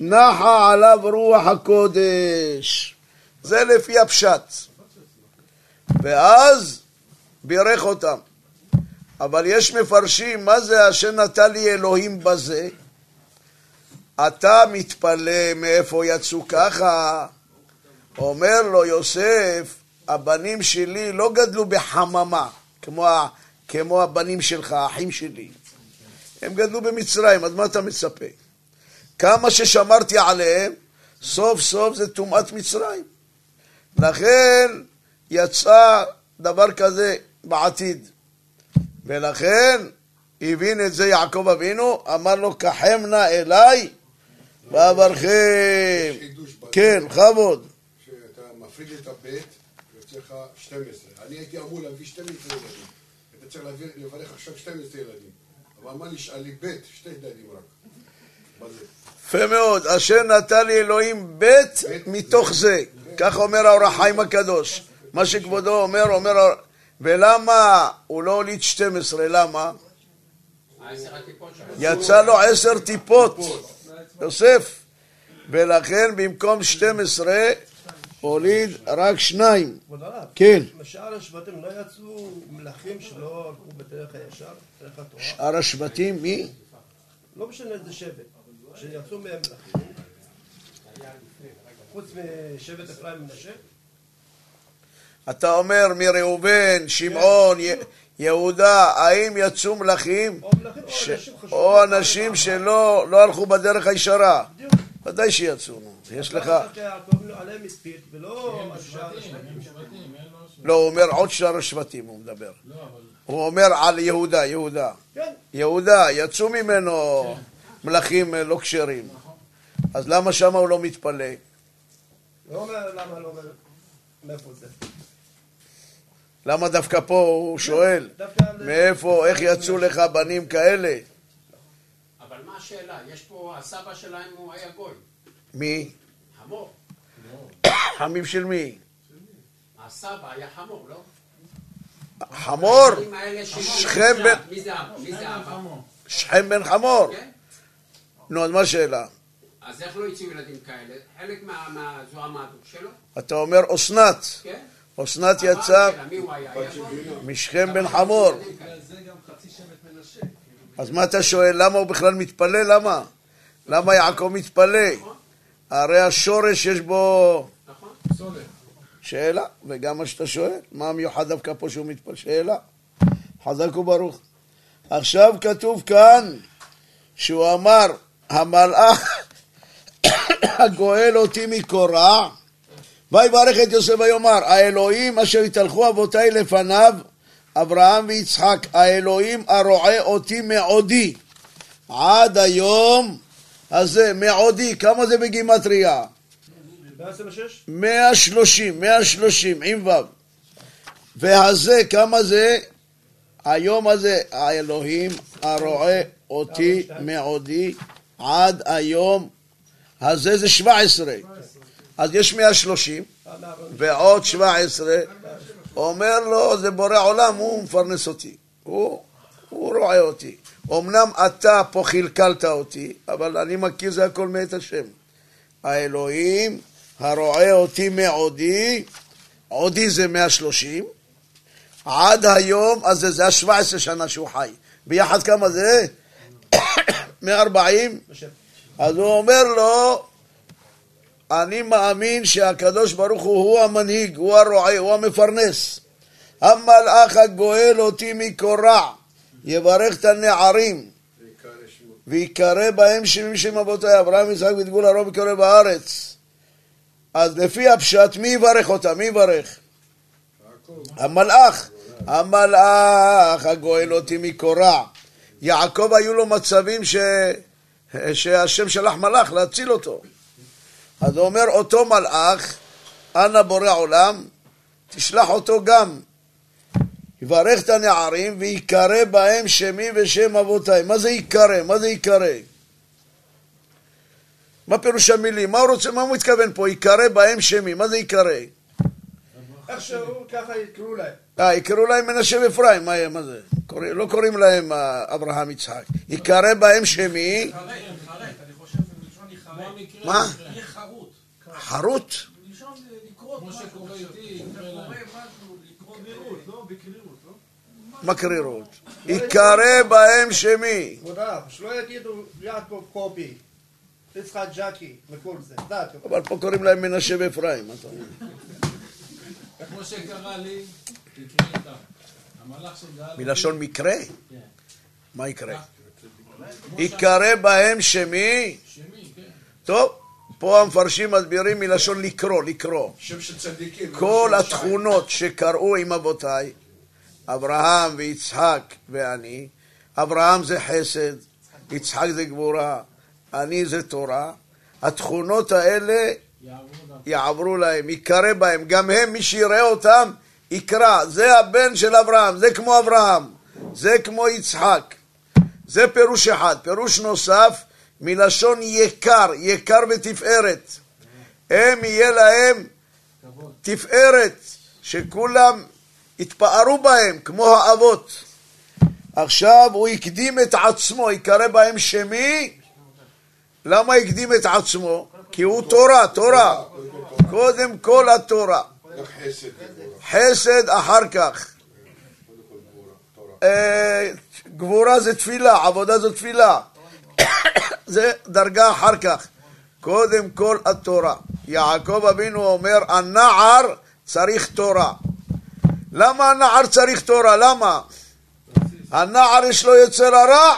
[0.00, 2.94] נחה עליו רוח הקודש.
[3.42, 4.42] זה לפי הפשט.
[6.02, 6.80] ואז
[7.44, 8.18] בירך אותם.
[9.20, 12.68] אבל יש מפרשים, מה זה אשר נתן לי אלוהים בזה?
[14.26, 17.26] אתה מתפלא מאיפה יצאו ככה?
[18.18, 19.74] אומר לו יוסף,
[20.08, 22.48] הבנים שלי לא גדלו בחממה,
[22.82, 23.08] כמו,
[23.68, 25.48] כמו הבנים שלך, האחים שלי.
[26.42, 28.24] הם גדלו במצרים, אז מה אתה מצפה?
[29.18, 30.72] כמה ששמרתי עליהם,
[31.22, 33.04] סוף סוף זה טומאת מצרים.
[33.98, 34.70] לכן
[35.30, 36.04] יצא
[36.40, 38.08] דבר כזה בעתיד.
[39.04, 39.80] ולכן
[40.40, 43.88] הבין את זה יעקב אבינו, אמר לו, קחם נא אליי
[44.70, 46.12] ואברכם.
[46.72, 47.69] כן, בכבוד.
[48.80, 49.46] מפריד את הבית,
[49.96, 51.26] יוצא לך 12.
[51.26, 52.86] אני הייתי אמור להביא 12 ילדים.
[53.38, 53.64] אתה צריך
[53.96, 55.30] לברך עכשיו 12 ילדים.
[55.82, 56.80] אבל מה נשאר לי בית?
[56.94, 58.68] שתי ילדים רק.
[59.26, 62.82] יפה מאוד, אשר נתן לי אלוהים בית מתוך זה.
[63.16, 64.82] כך אומר האור החיים הקדוש.
[65.12, 66.34] מה שכבודו אומר, אומר,
[67.00, 69.28] ולמה הוא לא הוליד 12?
[69.28, 69.72] למה?
[71.78, 73.36] יצא לו עשר טיפות,
[74.20, 74.80] יוסף.
[75.50, 77.52] ולכן במקום 12
[78.20, 79.78] הוליד רק שניים.
[79.86, 80.62] כבוד הרב, כן.
[80.80, 84.52] משאר השבטים לא יצאו מלכים שלא הלכו בדרך הישר,
[84.82, 85.22] דרך התורה?
[85.22, 86.48] שאר השבטים, מי?
[87.36, 88.26] לא משנה איזה שבט,
[88.74, 89.92] שיצאו מהם מלכים,
[91.92, 92.04] חוץ
[92.56, 93.50] משבט אפרים מנשה,
[95.30, 97.58] אתה אומר מראובן, שמעון,
[98.18, 100.40] יהודה, האם יצאו מלכים?
[100.86, 101.34] אנשים.
[101.52, 104.44] או אנשים שלא לא הלכו בדרך הישרה.
[104.54, 104.79] בדיוק.
[105.10, 105.80] ודאי שיצאו.
[105.80, 105.94] נו.
[106.10, 106.50] יש לך...
[110.64, 112.52] לא, הוא אומר עוד שאר השבטים, הוא מדבר.
[113.26, 114.90] הוא אומר על יהודה, יהודה.
[115.14, 117.24] כן, יהודה, יצאו ממנו
[117.84, 119.08] מלכים אה, לא כשרים.
[119.94, 121.24] אז למה שם הוא לא מתפלא?
[122.52, 123.42] לא אומר למה לא אומר
[124.24, 124.66] מאיפה זה.
[126.46, 128.08] למה דווקא פה הוא שואל?
[128.16, 130.96] דווקא על- מאיפה, איך יצאו לך בנים כאלה?
[132.72, 132.98] השאלה?
[133.12, 134.92] יש פה, הסבא שלהם הוא היה גוי.
[135.54, 135.92] מי?
[136.42, 136.72] חמור.
[137.98, 138.78] חמים של מי?
[139.78, 141.02] הסבא היה חמור, לא?
[142.32, 142.88] חמור?
[143.60, 144.98] שכם בן- מי זה אבא?
[144.98, 145.58] מי זה אבא?
[146.06, 147.12] שכם בן חמור.
[147.12, 147.30] כן?
[148.30, 149.06] נו, אז מה השאלה?
[149.62, 150.94] אז איך לא יצאו ילדים כאלה?
[151.20, 154.24] חלק מה- מה- זו המהדות שלו, אתה אומר אסנת.
[154.42, 154.60] כן?
[155.04, 155.90] אסנת יצא?
[157.24, 158.32] משכם בן חמור.
[158.32, 158.80] ילדים כאלה.
[158.88, 160.20] זה גם חצי שבט מנשה.
[160.80, 161.62] אז מה אתה שואל?
[161.62, 162.62] למה הוא בכלל מתפלא?
[162.62, 163.02] למה?
[163.66, 164.88] למה יעקב מתפלא?
[165.70, 167.48] הרי השורש יש בו?
[169.00, 172.14] שאלה, וגם מה שאתה שואל, מה המיוחד דווקא פה שהוא מתפלא?
[172.14, 172.56] שאלה.
[173.44, 174.18] חזק וברוך.
[174.90, 176.36] עכשיו כתוב כאן
[177.14, 177.86] שהוא אמר,
[178.30, 179.08] המלאך
[180.62, 182.28] הגואל אותי מקורע,
[183.12, 186.94] ויברך את יוסף ויאמר, האלוהים אשר התהלכו אבותיי לפניו,
[187.56, 191.14] אברהם ויצחק, האלוהים הרועה אותי מעודי.
[191.88, 193.18] עד היום
[193.70, 196.04] הזה, מעודי, כמה זה בגימטריה?
[196.98, 197.64] 126?
[197.68, 199.90] 130, 130, עם ו'.
[201.16, 202.58] והזה, כמה זה?
[203.44, 205.10] היום הזה, האלוהים
[205.42, 207.74] הרועה אותי מעודי
[208.18, 209.28] עד היום
[210.00, 211.14] הזה זה 17.
[211.98, 213.04] אז יש 130
[213.76, 214.96] ועוד 17.
[215.76, 218.36] אומר לו, זה בורא עולם, הוא מפרנס אותי.
[218.62, 219.02] הוא,
[219.48, 220.36] הוא רואה אותי.
[220.72, 224.84] אמנם אתה פה חלקלת אותי, אבל אני מכיר זה הכל מאת השם.
[225.62, 226.60] האלוהים
[227.00, 228.84] הרואה אותי מעודי,
[229.48, 230.84] עודי זה 130,
[231.84, 234.50] עד היום, אז זה, זה ה-17 שנה שהוא חי.
[234.86, 235.86] ביחד כמה זה?
[237.22, 237.98] 140?
[238.78, 240.04] אז הוא אומר לו,
[241.30, 245.80] אני מאמין שהקדוש ברוך הוא הוא המנהיג, הוא הרועה, הוא המפרנס.
[246.40, 248.92] המלאך הגואל אותי מקורע,
[249.44, 250.90] יברך את הנערים,
[252.06, 256.16] ויקרא בהם שמי שם אבותיי, אברהם, יצחק ותגול הרוב יקרא בארץ.
[257.14, 258.98] אז לפי הפשט, מי יברך אותם?
[258.98, 259.58] מי יברך?
[260.96, 261.70] המלאך.
[262.06, 264.84] המלאך הגואל אותי מקורע.
[265.42, 266.96] יעקב היו לו מצבים ש...
[268.12, 270.00] שהשם שלח מלאך להציל אותו.
[271.00, 272.56] אז הוא אומר, אותו מלאך,
[273.16, 274.24] אנא בורא עולם,
[274.90, 276.00] תשלח אותו גם.
[277.22, 280.82] יברך את הנערים ויקרא בהם שמי ושם אבותיי.
[280.82, 281.62] מה זה ייקרא?
[281.62, 282.26] מה זה ייקרא?
[284.66, 285.50] מה פירוש המילים?
[285.50, 286.68] מה הוא רוצה, מה הוא מתכוון פה?
[286.68, 288.30] ייקרא בהם שמי, מה זה ייקרא?
[289.68, 291.12] איכשהו ככה יקראו להם.
[291.40, 293.40] אה, יקראו להם מנשה ואפרים, מה, מה זה?
[293.66, 295.84] קורא, לא קוראים להם אה, אברהם יצחק.
[296.08, 297.52] ייקרא בהם שמי.
[300.04, 300.26] מה?
[301.70, 302.14] חרוט.
[308.02, 308.68] מקרירות.
[309.06, 310.96] ייקרא בהם שמי.
[311.00, 313.34] כבוד הרב, שלא יגידו יעקב קובי,
[314.16, 315.54] יצחק ג'קי וכל זה.
[315.68, 315.94] דת.
[316.04, 317.68] אבל פה קוראים להם מנשה ואפרים.
[317.68, 318.04] מה אתה אומר?
[319.68, 320.62] כמו שקרה לי,
[321.18, 321.72] איתם.
[323.18, 323.94] מלשון מקרה?
[324.30, 324.36] כן.
[325.14, 325.62] מה יקרה?
[326.68, 328.56] כמו ייקרא בהם שמי?
[328.66, 329.22] שמי, כן.
[329.64, 329.99] טוב,
[330.40, 332.90] פה המפרשים מסבירים מלשון לקרוא, לקרוא.
[332.98, 333.92] שם של צדיקים.
[333.92, 336.52] כל לא של התכונות שקראו עם אבותיי,
[337.28, 339.48] אברהם ויצחק ואני,
[339.96, 341.12] אברהם זה חסד,
[341.70, 342.82] יצחק זה גבורה,
[343.34, 344.32] אני זה תורה,
[344.82, 346.12] התכונות האלה
[347.06, 350.10] יעברו להם, ייקרא בהם, גם הם, מי שיראה אותם,
[350.50, 351.04] יקרא.
[351.04, 353.22] זה הבן של אברהם, זה כמו אברהם,
[353.74, 354.94] זה כמו יצחק.
[355.66, 356.56] זה פירוש אחד.
[356.62, 357.62] פירוש נוסף,
[358.00, 360.70] מלשון יקר, יקר ותפארת.
[361.50, 362.66] הם יהיה להם.
[363.62, 364.40] תפארת,
[364.82, 365.64] שכולם
[366.18, 368.24] יתפארו בהם, כמו האבות.
[369.16, 372.52] עכשיו הוא הקדים את עצמו, יקרא בהם שמי.
[373.64, 375.08] למה הקדים את עצמו?
[375.32, 376.62] כי הוא תורה, תורה.
[377.30, 378.62] קודם כל התורה.
[380.10, 381.46] חסד אחר כך.
[383.42, 384.10] אה,
[384.56, 386.60] גבורה זה תפילה, עבודה זו תפילה.
[387.90, 389.26] זה דרגה אחר כך.
[389.80, 391.14] קודם כל התורה.
[391.48, 393.74] יעקב אבינו אומר, הנער
[394.04, 394.92] צריך תורה.
[395.92, 397.36] למה הנער צריך תורה?
[397.36, 397.80] למה?
[398.90, 400.54] הנער יש לו יצר הרע,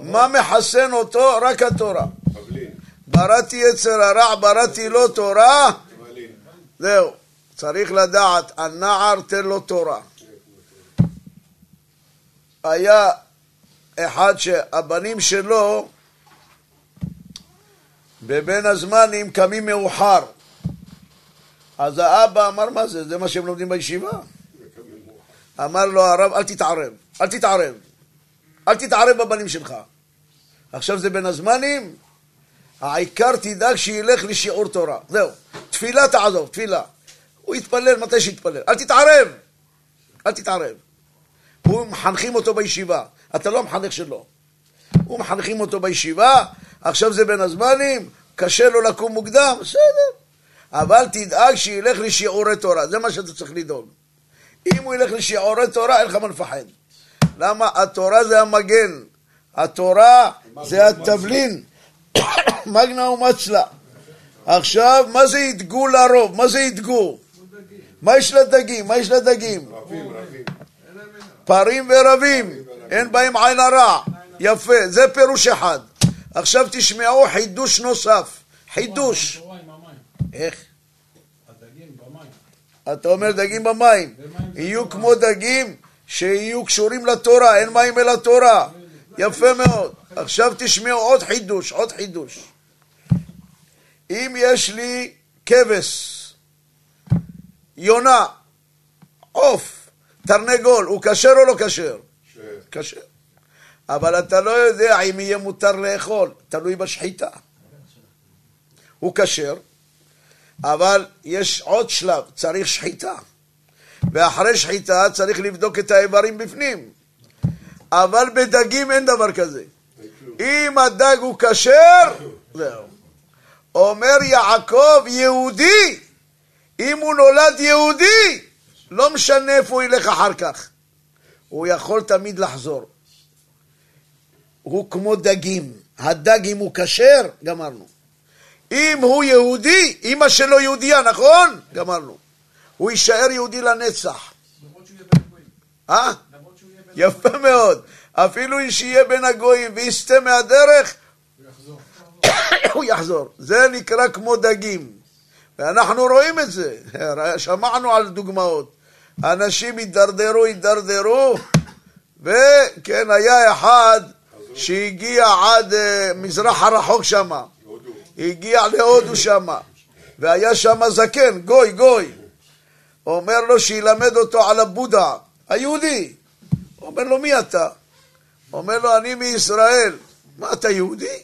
[0.00, 1.38] מה מחסן אותו?
[1.42, 2.04] רק התורה.
[3.06, 6.30] בראתי יצר הרע, בראתי לו תורה, פבלין.
[6.78, 7.12] זהו.
[7.56, 9.98] צריך לדעת, הנער תן לו תורה.
[12.64, 13.10] היה
[13.98, 15.88] אחד שהבנים שלו
[18.26, 20.24] בבין הזמנים קמים מאוחר.
[21.78, 23.08] אז האבא אמר, מה זה?
[23.08, 24.10] זה מה שהם לומדים בישיבה?
[25.64, 27.74] אמר לו הרב, אל תתערב, אל תתערב.
[28.68, 29.74] אל תתערב בבנים שלך.
[30.72, 31.96] עכשיו זה בין הזמנים,
[32.80, 34.98] העיקר תדאג שילך לשיעור תורה.
[35.08, 35.28] זהו.
[35.70, 36.82] תפילה תעזוב, תפילה.
[37.42, 38.62] הוא יתפלל מתי שיתפלל.
[38.68, 39.28] אל תתערב!
[40.26, 40.76] אל תתערב.
[41.66, 43.04] הוא מחנכים אותו בישיבה.
[43.36, 44.26] אתה לא המחנך שלו.
[45.04, 46.44] הוא מחנכים אותו בישיבה,
[46.84, 50.24] עכשיו זה בין הזמנים, קשה לו לקום מוקדם, בסדר.
[50.72, 53.88] אבל תדאג שילך לשיעורי תורה, זה מה שאתה צריך לדאוג.
[54.74, 56.64] אם הוא ילך לשיעורי תורה, אין לך מה לפחד.
[57.38, 57.68] למה?
[57.74, 59.02] התורה זה המגן.
[59.54, 60.30] התורה
[60.64, 61.62] זה התבלין.
[62.66, 63.62] מגנה ומצלה.
[64.46, 66.36] עכשיו, מה זה ידגו לרוב?
[66.36, 67.18] מה זה ידגו?
[68.02, 68.88] מה יש לדגים?
[68.88, 69.72] מה יש לדגים?
[71.44, 72.50] פרים ורבים,
[72.90, 74.00] אין בהם עין הרע.
[74.40, 75.78] יפה, זה פירוש אחד.
[76.34, 78.44] עכשיו תשמעו חידוש נוסף.
[78.74, 79.42] חידוש.
[80.32, 80.64] איך?
[81.48, 82.30] הדגים במים.
[82.92, 84.14] אתה אומר דגים במים.
[84.54, 88.68] יהיו כמו דגים שיהיו קשורים לתורה, אין מים אלא תורה.
[89.18, 89.94] יפה מאוד.
[90.16, 92.44] עכשיו תשמעו עוד חידוש, עוד חידוש.
[94.10, 95.12] אם יש לי
[95.46, 96.34] כבש,
[97.76, 98.26] יונה,
[99.32, 99.90] עוף,
[100.26, 101.96] תרנגול, הוא כשר או לא כשר?
[102.70, 103.00] כשר.
[103.88, 107.28] אבל אתה לא יודע אם יהיה מותר לאכול, תלוי בשחיטה.
[108.98, 109.56] הוא כשר,
[110.64, 113.14] אבל יש עוד שלב, צריך שחיטה.
[114.12, 116.90] ואחרי שחיטה צריך לבדוק את האיברים בפנים.
[117.92, 119.62] אבל בדגים אין דבר כזה.
[120.40, 122.14] אם הדג הוא כשר,
[122.54, 122.84] זהו.
[123.74, 126.00] אומר יעקב, יהודי,
[126.80, 128.40] אם הוא נולד יהודי,
[128.90, 130.68] לא משנה איפה הוא ילך אחר כך.
[131.48, 132.86] הוא יכול תמיד לחזור.
[134.64, 135.72] הוא כמו דגים.
[135.98, 137.86] הדג, אם הוא כשר, גמרנו.
[138.72, 141.60] אם הוא יהודי, אמא שלו יהודייה, נכון?
[141.74, 142.16] גמרנו.
[142.76, 144.32] הוא יישאר יהודי לנצח.
[145.90, 146.12] אה?
[146.96, 147.82] יפה מאוד.
[148.12, 150.94] אפילו שיהיה בין הגויים ויסטה מהדרך.
[152.74, 153.34] הוא יחזור.
[153.38, 154.92] זה נקרא כמו דגים.
[155.58, 156.76] ואנחנו רואים את זה.
[157.36, 158.76] שמענו על דוגמאות.
[159.24, 161.38] אנשים הידרדרו, הידרדרו,
[162.22, 164.00] וכן, היה אחד
[164.54, 167.30] שהגיע עד אה, מזרח הרחוק שם.
[168.18, 169.46] הגיע להודו שם,
[170.18, 172.12] והיה שם זקן, גוי, גוי.
[173.06, 175.12] אומר לו שילמד אותו על הבודה,
[175.48, 176.12] היהודי.
[176.82, 177.68] אומר לו, מי אתה?
[178.52, 179.96] אומר לו, אני מישראל.
[180.38, 181.22] מה, אתה יהודי?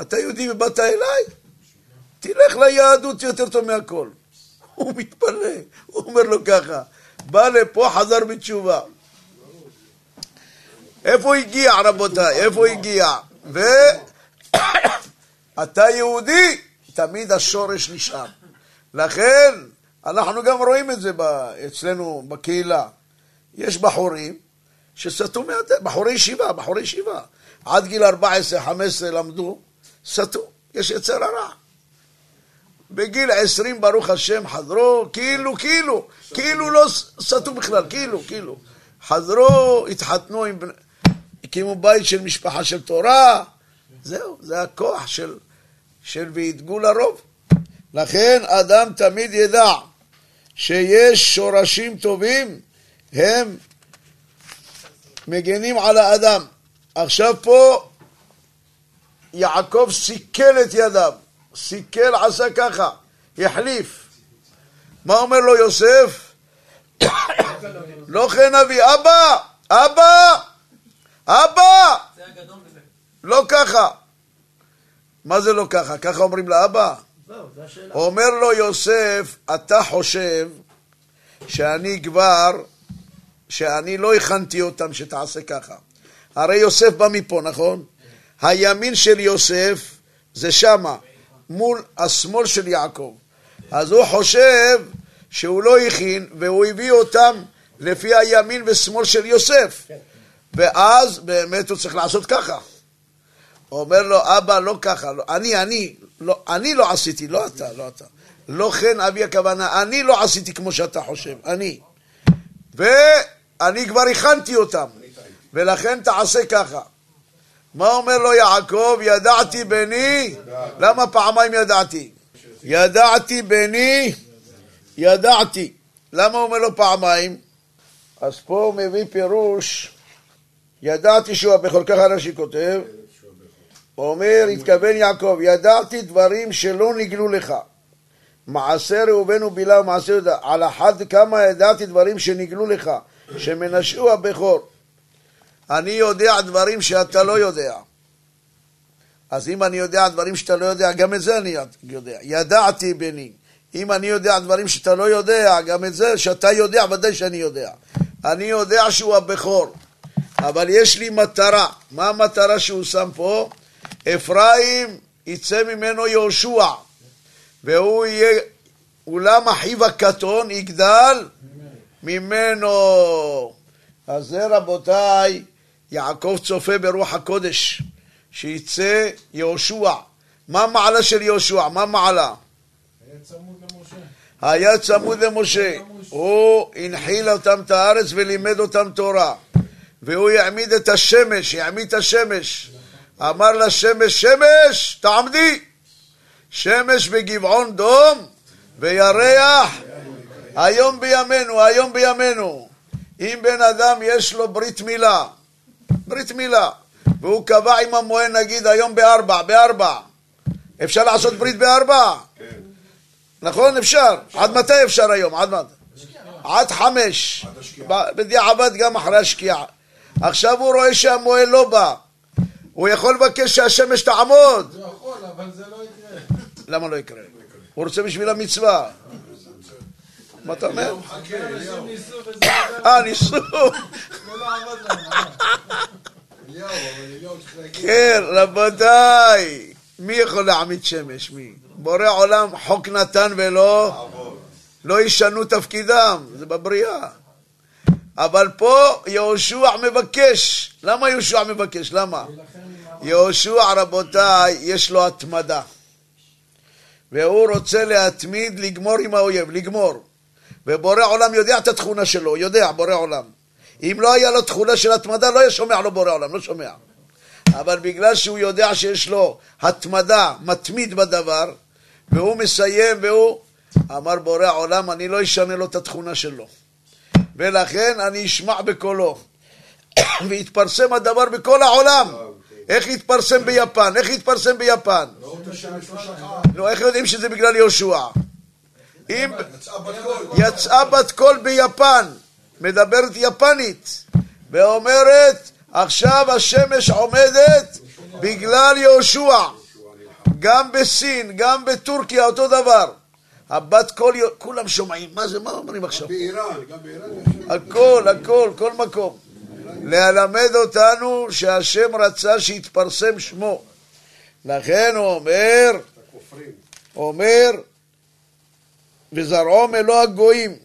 [0.00, 1.22] אתה יהודי ובאת אליי?
[2.20, 4.08] תלך ליהדות יותר טוב מהכל.
[4.74, 5.54] הוא מתפלא,
[5.86, 6.82] הוא אומר לו ככה,
[7.26, 8.80] בא לפה, חזר בתשובה.
[11.04, 12.40] איפה הגיע, רבותיי?
[12.44, 13.06] איפה הגיע?
[13.52, 13.60] ו...
[15.62, 16.60] אתה יהודי,
[16.94, 18.26] תמיד השורש נשאר.
[18.94, 19.54] לכן,
[20.06, 22.88] אנחנו גם רואים את זה ב- אצלנו בקהילה.
[23.54, 24.38] יש בחורים
[24.94, 27.20] שסטו מהדרך, בחורי ישיבה, בחורי ישיבה.
[27.64, 28.12] עד גיל 14-15
[29.12, 29.58] למדו,
[30.06, 30.40] סטו,
[30.74, 31.48] יש יצר הרע.
[32.90, 36.86] בגיל 20, ברוך השם, חזרו, כאילו, כאילו, כאילו לא
[37.20, 38.56] סטו בכלל, כאילו, כאילו.
[39.06, 40.58] חזרו, התחתנו עם...
[41.52, 43.44] הקימו בית של משפחה של תורה,
[44.04, 45.38] זהו, זה הכוח של,
[46.02, 47.20] של וידגו לרוב.
[47.94, 49.72] לכן אדם תמיד ידע
[50.54, 52.60] שיש שורשים טובים,
[53.12, 53.56] הם
[55.28, 56.44] מגנים על האדם.
[56.94, 57.88] עכשיו פה
[59.32, 61.12] יעקב סיכל את ידיו,
[61.54, 62.90] סיכל עשה ככה,
[63.38, 64.08] החליף.
[65.04, 66.32] מה אומר לו יוסף?
[68.08, 69.36] לא כן אבי, אבא,
[69.70, 70.51] אבא,
[71.32, 71.96] אבא.
[73.24, 73.88] לא ככה.
[75.24, 75.98] מה זה לא ככה?
[75.98, 76.94] ככה אומרים לאבא?
[77.94, 80.48] אומר לו יוסף, אתה חושב
[81.48, 82.50] שאני כבר,
[83.48, 85.74] שאני לא הכנתי אותם שתעשה ככה.
[86.36, 87.84] הרי יוסף בא מפה, נכון?
[88.42, 89.96] הימין של יוסף
[90.34, 90.96] זה שמה,
[91.50, 93.14] מול השמאל של יעקב.
[93.70, 94.80] אז הוא חושב
[95.30, 97.42] שהוא לא הכין, והוא הביא אותם
[97.80, 99.86] לפי הימין ושמאל של יוסף.
[100.56, 102.58] ואז באמת הוא צריך לעשות ככה.
[103.72, 107.88] אומר לו, אבא, לא ככה, לא, אני, אני, לא, אני לא עשיתי, לא אתה, לא
[107.88, 108.04] אתה.
[108.48, 111.80] לא כן אבי הכוונה, אני לא עשיתי כמו שאתה חושב, אני.
[112.74, 114.86] ואני כבר הכנתי אותם,
[115.52, 116.80] ולכן תעשה ככה.
[117.74, 118.98] מה אומר לו יעקב?
[119.02, 120.34] ידעתי בני,
[120.78, 122.10] למה פעמיים ידעתי?
[122.62, 124.14] ידעתי בני,
[124.96, 125.72] ידעתי.
[126.12, 127.36] למה הוא אומר לו פעמיים?
[128.20, 129.92] אז פה הוא מביא פירוש,
[130.82, 132.80] ידעתי שהוא הבכור, ככה רש"י כותב,
[133.98, 137.54] אומר, התכוון יעקב, ידעתי דברים שלא נגלו לך.
[138.46, 140.36] מעשה ראובן ובלע ומעשה יהודה.
[140.42, 142.90] על אחת כמה ידעתי דברים שנגלו לך,
[143.36, 144.68] שמנשאו הבכור.
[145.70, 147.74] אני יודע דברים שאתה לא יודע.
[149.30, 152.18] אז אם אני יודע דברים שאתה לא יודע, גם את זה אני יודע.
[152.22, 153.32] ידעתי בני.
[153.74, 157.70] אם אני יודע דברים שאתה לא יודע, גם את זה שאתה יודע, ודאי שאני יודע.
[158.24, 159.74] אני יודע שהוא הבכור,
[160.48, 161.66] אבל יש לי מטרה.
[161.90, 163.50] מה המטרה שהוא שם פה?
[164.08, 166.66] אפרים יצא ממנו יהושע,
[167.64, 168.40] והוא יהיה,
[169.06, 171.28] אולם אחיו הקטון יגדל
[172.02, 172.72] ממנו.
[174.06, 175.42] אז זה רבותיי,
[175.92, 177.82] יעקב צופה ברוח הקודש,
[178.30, 179.92] שיצא יהושע.
[180.48, 181.68] מה מעלה של יהושע?
[181.68, 182.34] מה מעלה?
[183.10, 183.96] היה צמוד למשה.
[184.42, 185.78] היה צמוד למשה.
[186.08, 189.34] הוא הנחיל אותם את הארץ ולימד אותם תורה.
[190.02, 192.70] והוא יעמיד את השמש, יעמיד את השמש.
[193.20, 195.60] אמר לשמש, שמש, תעמדי.
[196.50, 198.26] שמש בגבעון דום
[198.78, 199.70] וירח
[200.56, 202.68] היום בימינו, היום בימינו.
[203.20, 205.24] אם בן אדם יש לו ברית מילה,
[205.90, 206.70] ברית מילה,
[207.20, 209.96] והוא קבע עם המוהל נגיד היום בארבע, בארבע.
[210.84, 212.14] אפשר לעשות ברית בארבע?
[212.36, 212.44] כן.
[213.42, 213.76] נכון?
[213.76, 214.18] אפשר.
[214.34, 215.34] עד מתי אפשר היום?
[215.34, 215.74] עד מתי?
[216.44, 217.46] עד חמש.
[217.88, 219.64] בדיעבד גם אחרי השקיעה.
[220.20, 221.94] עכשיו הוא רואה שהמוהל לא בא.
[222.72, 224.74] הוא יכול לבקש שהשמש תעמוד.
[224.74, 226.20] הוא יכול, אבל זה לא יקרה.
[226.68, 227.20] למה לא יקרה?
[227.74, 228.90] הוא רוצה בשביל המצווה.
[230.44, 230.94] מה אתה אומר?
[230.96, 231.76] וזה
[232.76, 233.36] עדיין אה, ניסו.
[233.36, 234.56] לא
[237.58, 237.76] להגיד...
[237.82, 239.72] כן, רבותיי.
[239.98, 241.30] מי יכול להעמיד שמש?
[241.30, 241.52] מי?
[241.76, 244.08] בורא עולם חוק נתן ולא...
[244.84, 247.08] לא ישנו תפקידם, זה בבריאה.
[248.18, 250.72] אבל פה יהושע מבקש.
[250.82, 251.92] למה יהושע מבקש?
[251.92, 252.24] למה?
[253.02, 255.62] יהושע, רבותיי, יש לו התמדה.
[257.12, 260.04] והוא רוצה להתמיד, לגמור עם האויב, לגמור.
[260.66, 263.24] ובורא עולם יודע את התכונה שלו, יודע, בורא עולם.
[263.82, 266.70] אם לא היה לו תכונה של התמדה, לא היה שומע לו בורא עולם, לא שומע.
[267.54, 271.54] אבל בגלל שהוא יודע שיש לו התמדה, מתמיד בדבר,
[272.08, 273.38] והוא מסיים והוא
[273.90, 276.46] אמר בורא עולם, אני לא אשנה לו את התכונה שלו.
[277.36, 279.18] ולכן אני אשמע בקולו.
[280.28, 282.08] והתפרסם הדבר בכל העולם.
[282.68, 283.96] איך התפרסם ביפן?
[283.96, 285.04] איך התפרסם ביפן?
[285.52, 285.90] השמש
[286.20, 286.42] לא.
[286.54, 287.98] נו, איך יודעים שזה בגלל יהושע?
[289.10, 289.30] אם.
[290.36, 292.06] יצאה בת קול ביפן,
[292.60, 294.04] מדברת יפנית,
[294.50, 297.78] ואומרת, עכשיו השמש עומדת
[298.20, 299.38] בגלל יהושע.
[300.38, 302.92] גם בסין, גם בטורקיה, אותו דבר.
[303.52, 306.08] הבת קול, כולם שומעים, מה זה, מה אומרים עכשיו?
[306.08, 307.10] באיראן, גם באיראן.
[307.48, 309.18] הכל, הכל, כל מקום.
[309.82, 313.62] ללמד אותנו שהשם רצה שיתפרסם שמו.
[314.44, 315.70] לכן הוא אומר.
[316.96, 317.50] אומר,
[319.12, 320.56] וזרעו מלוא הגויים.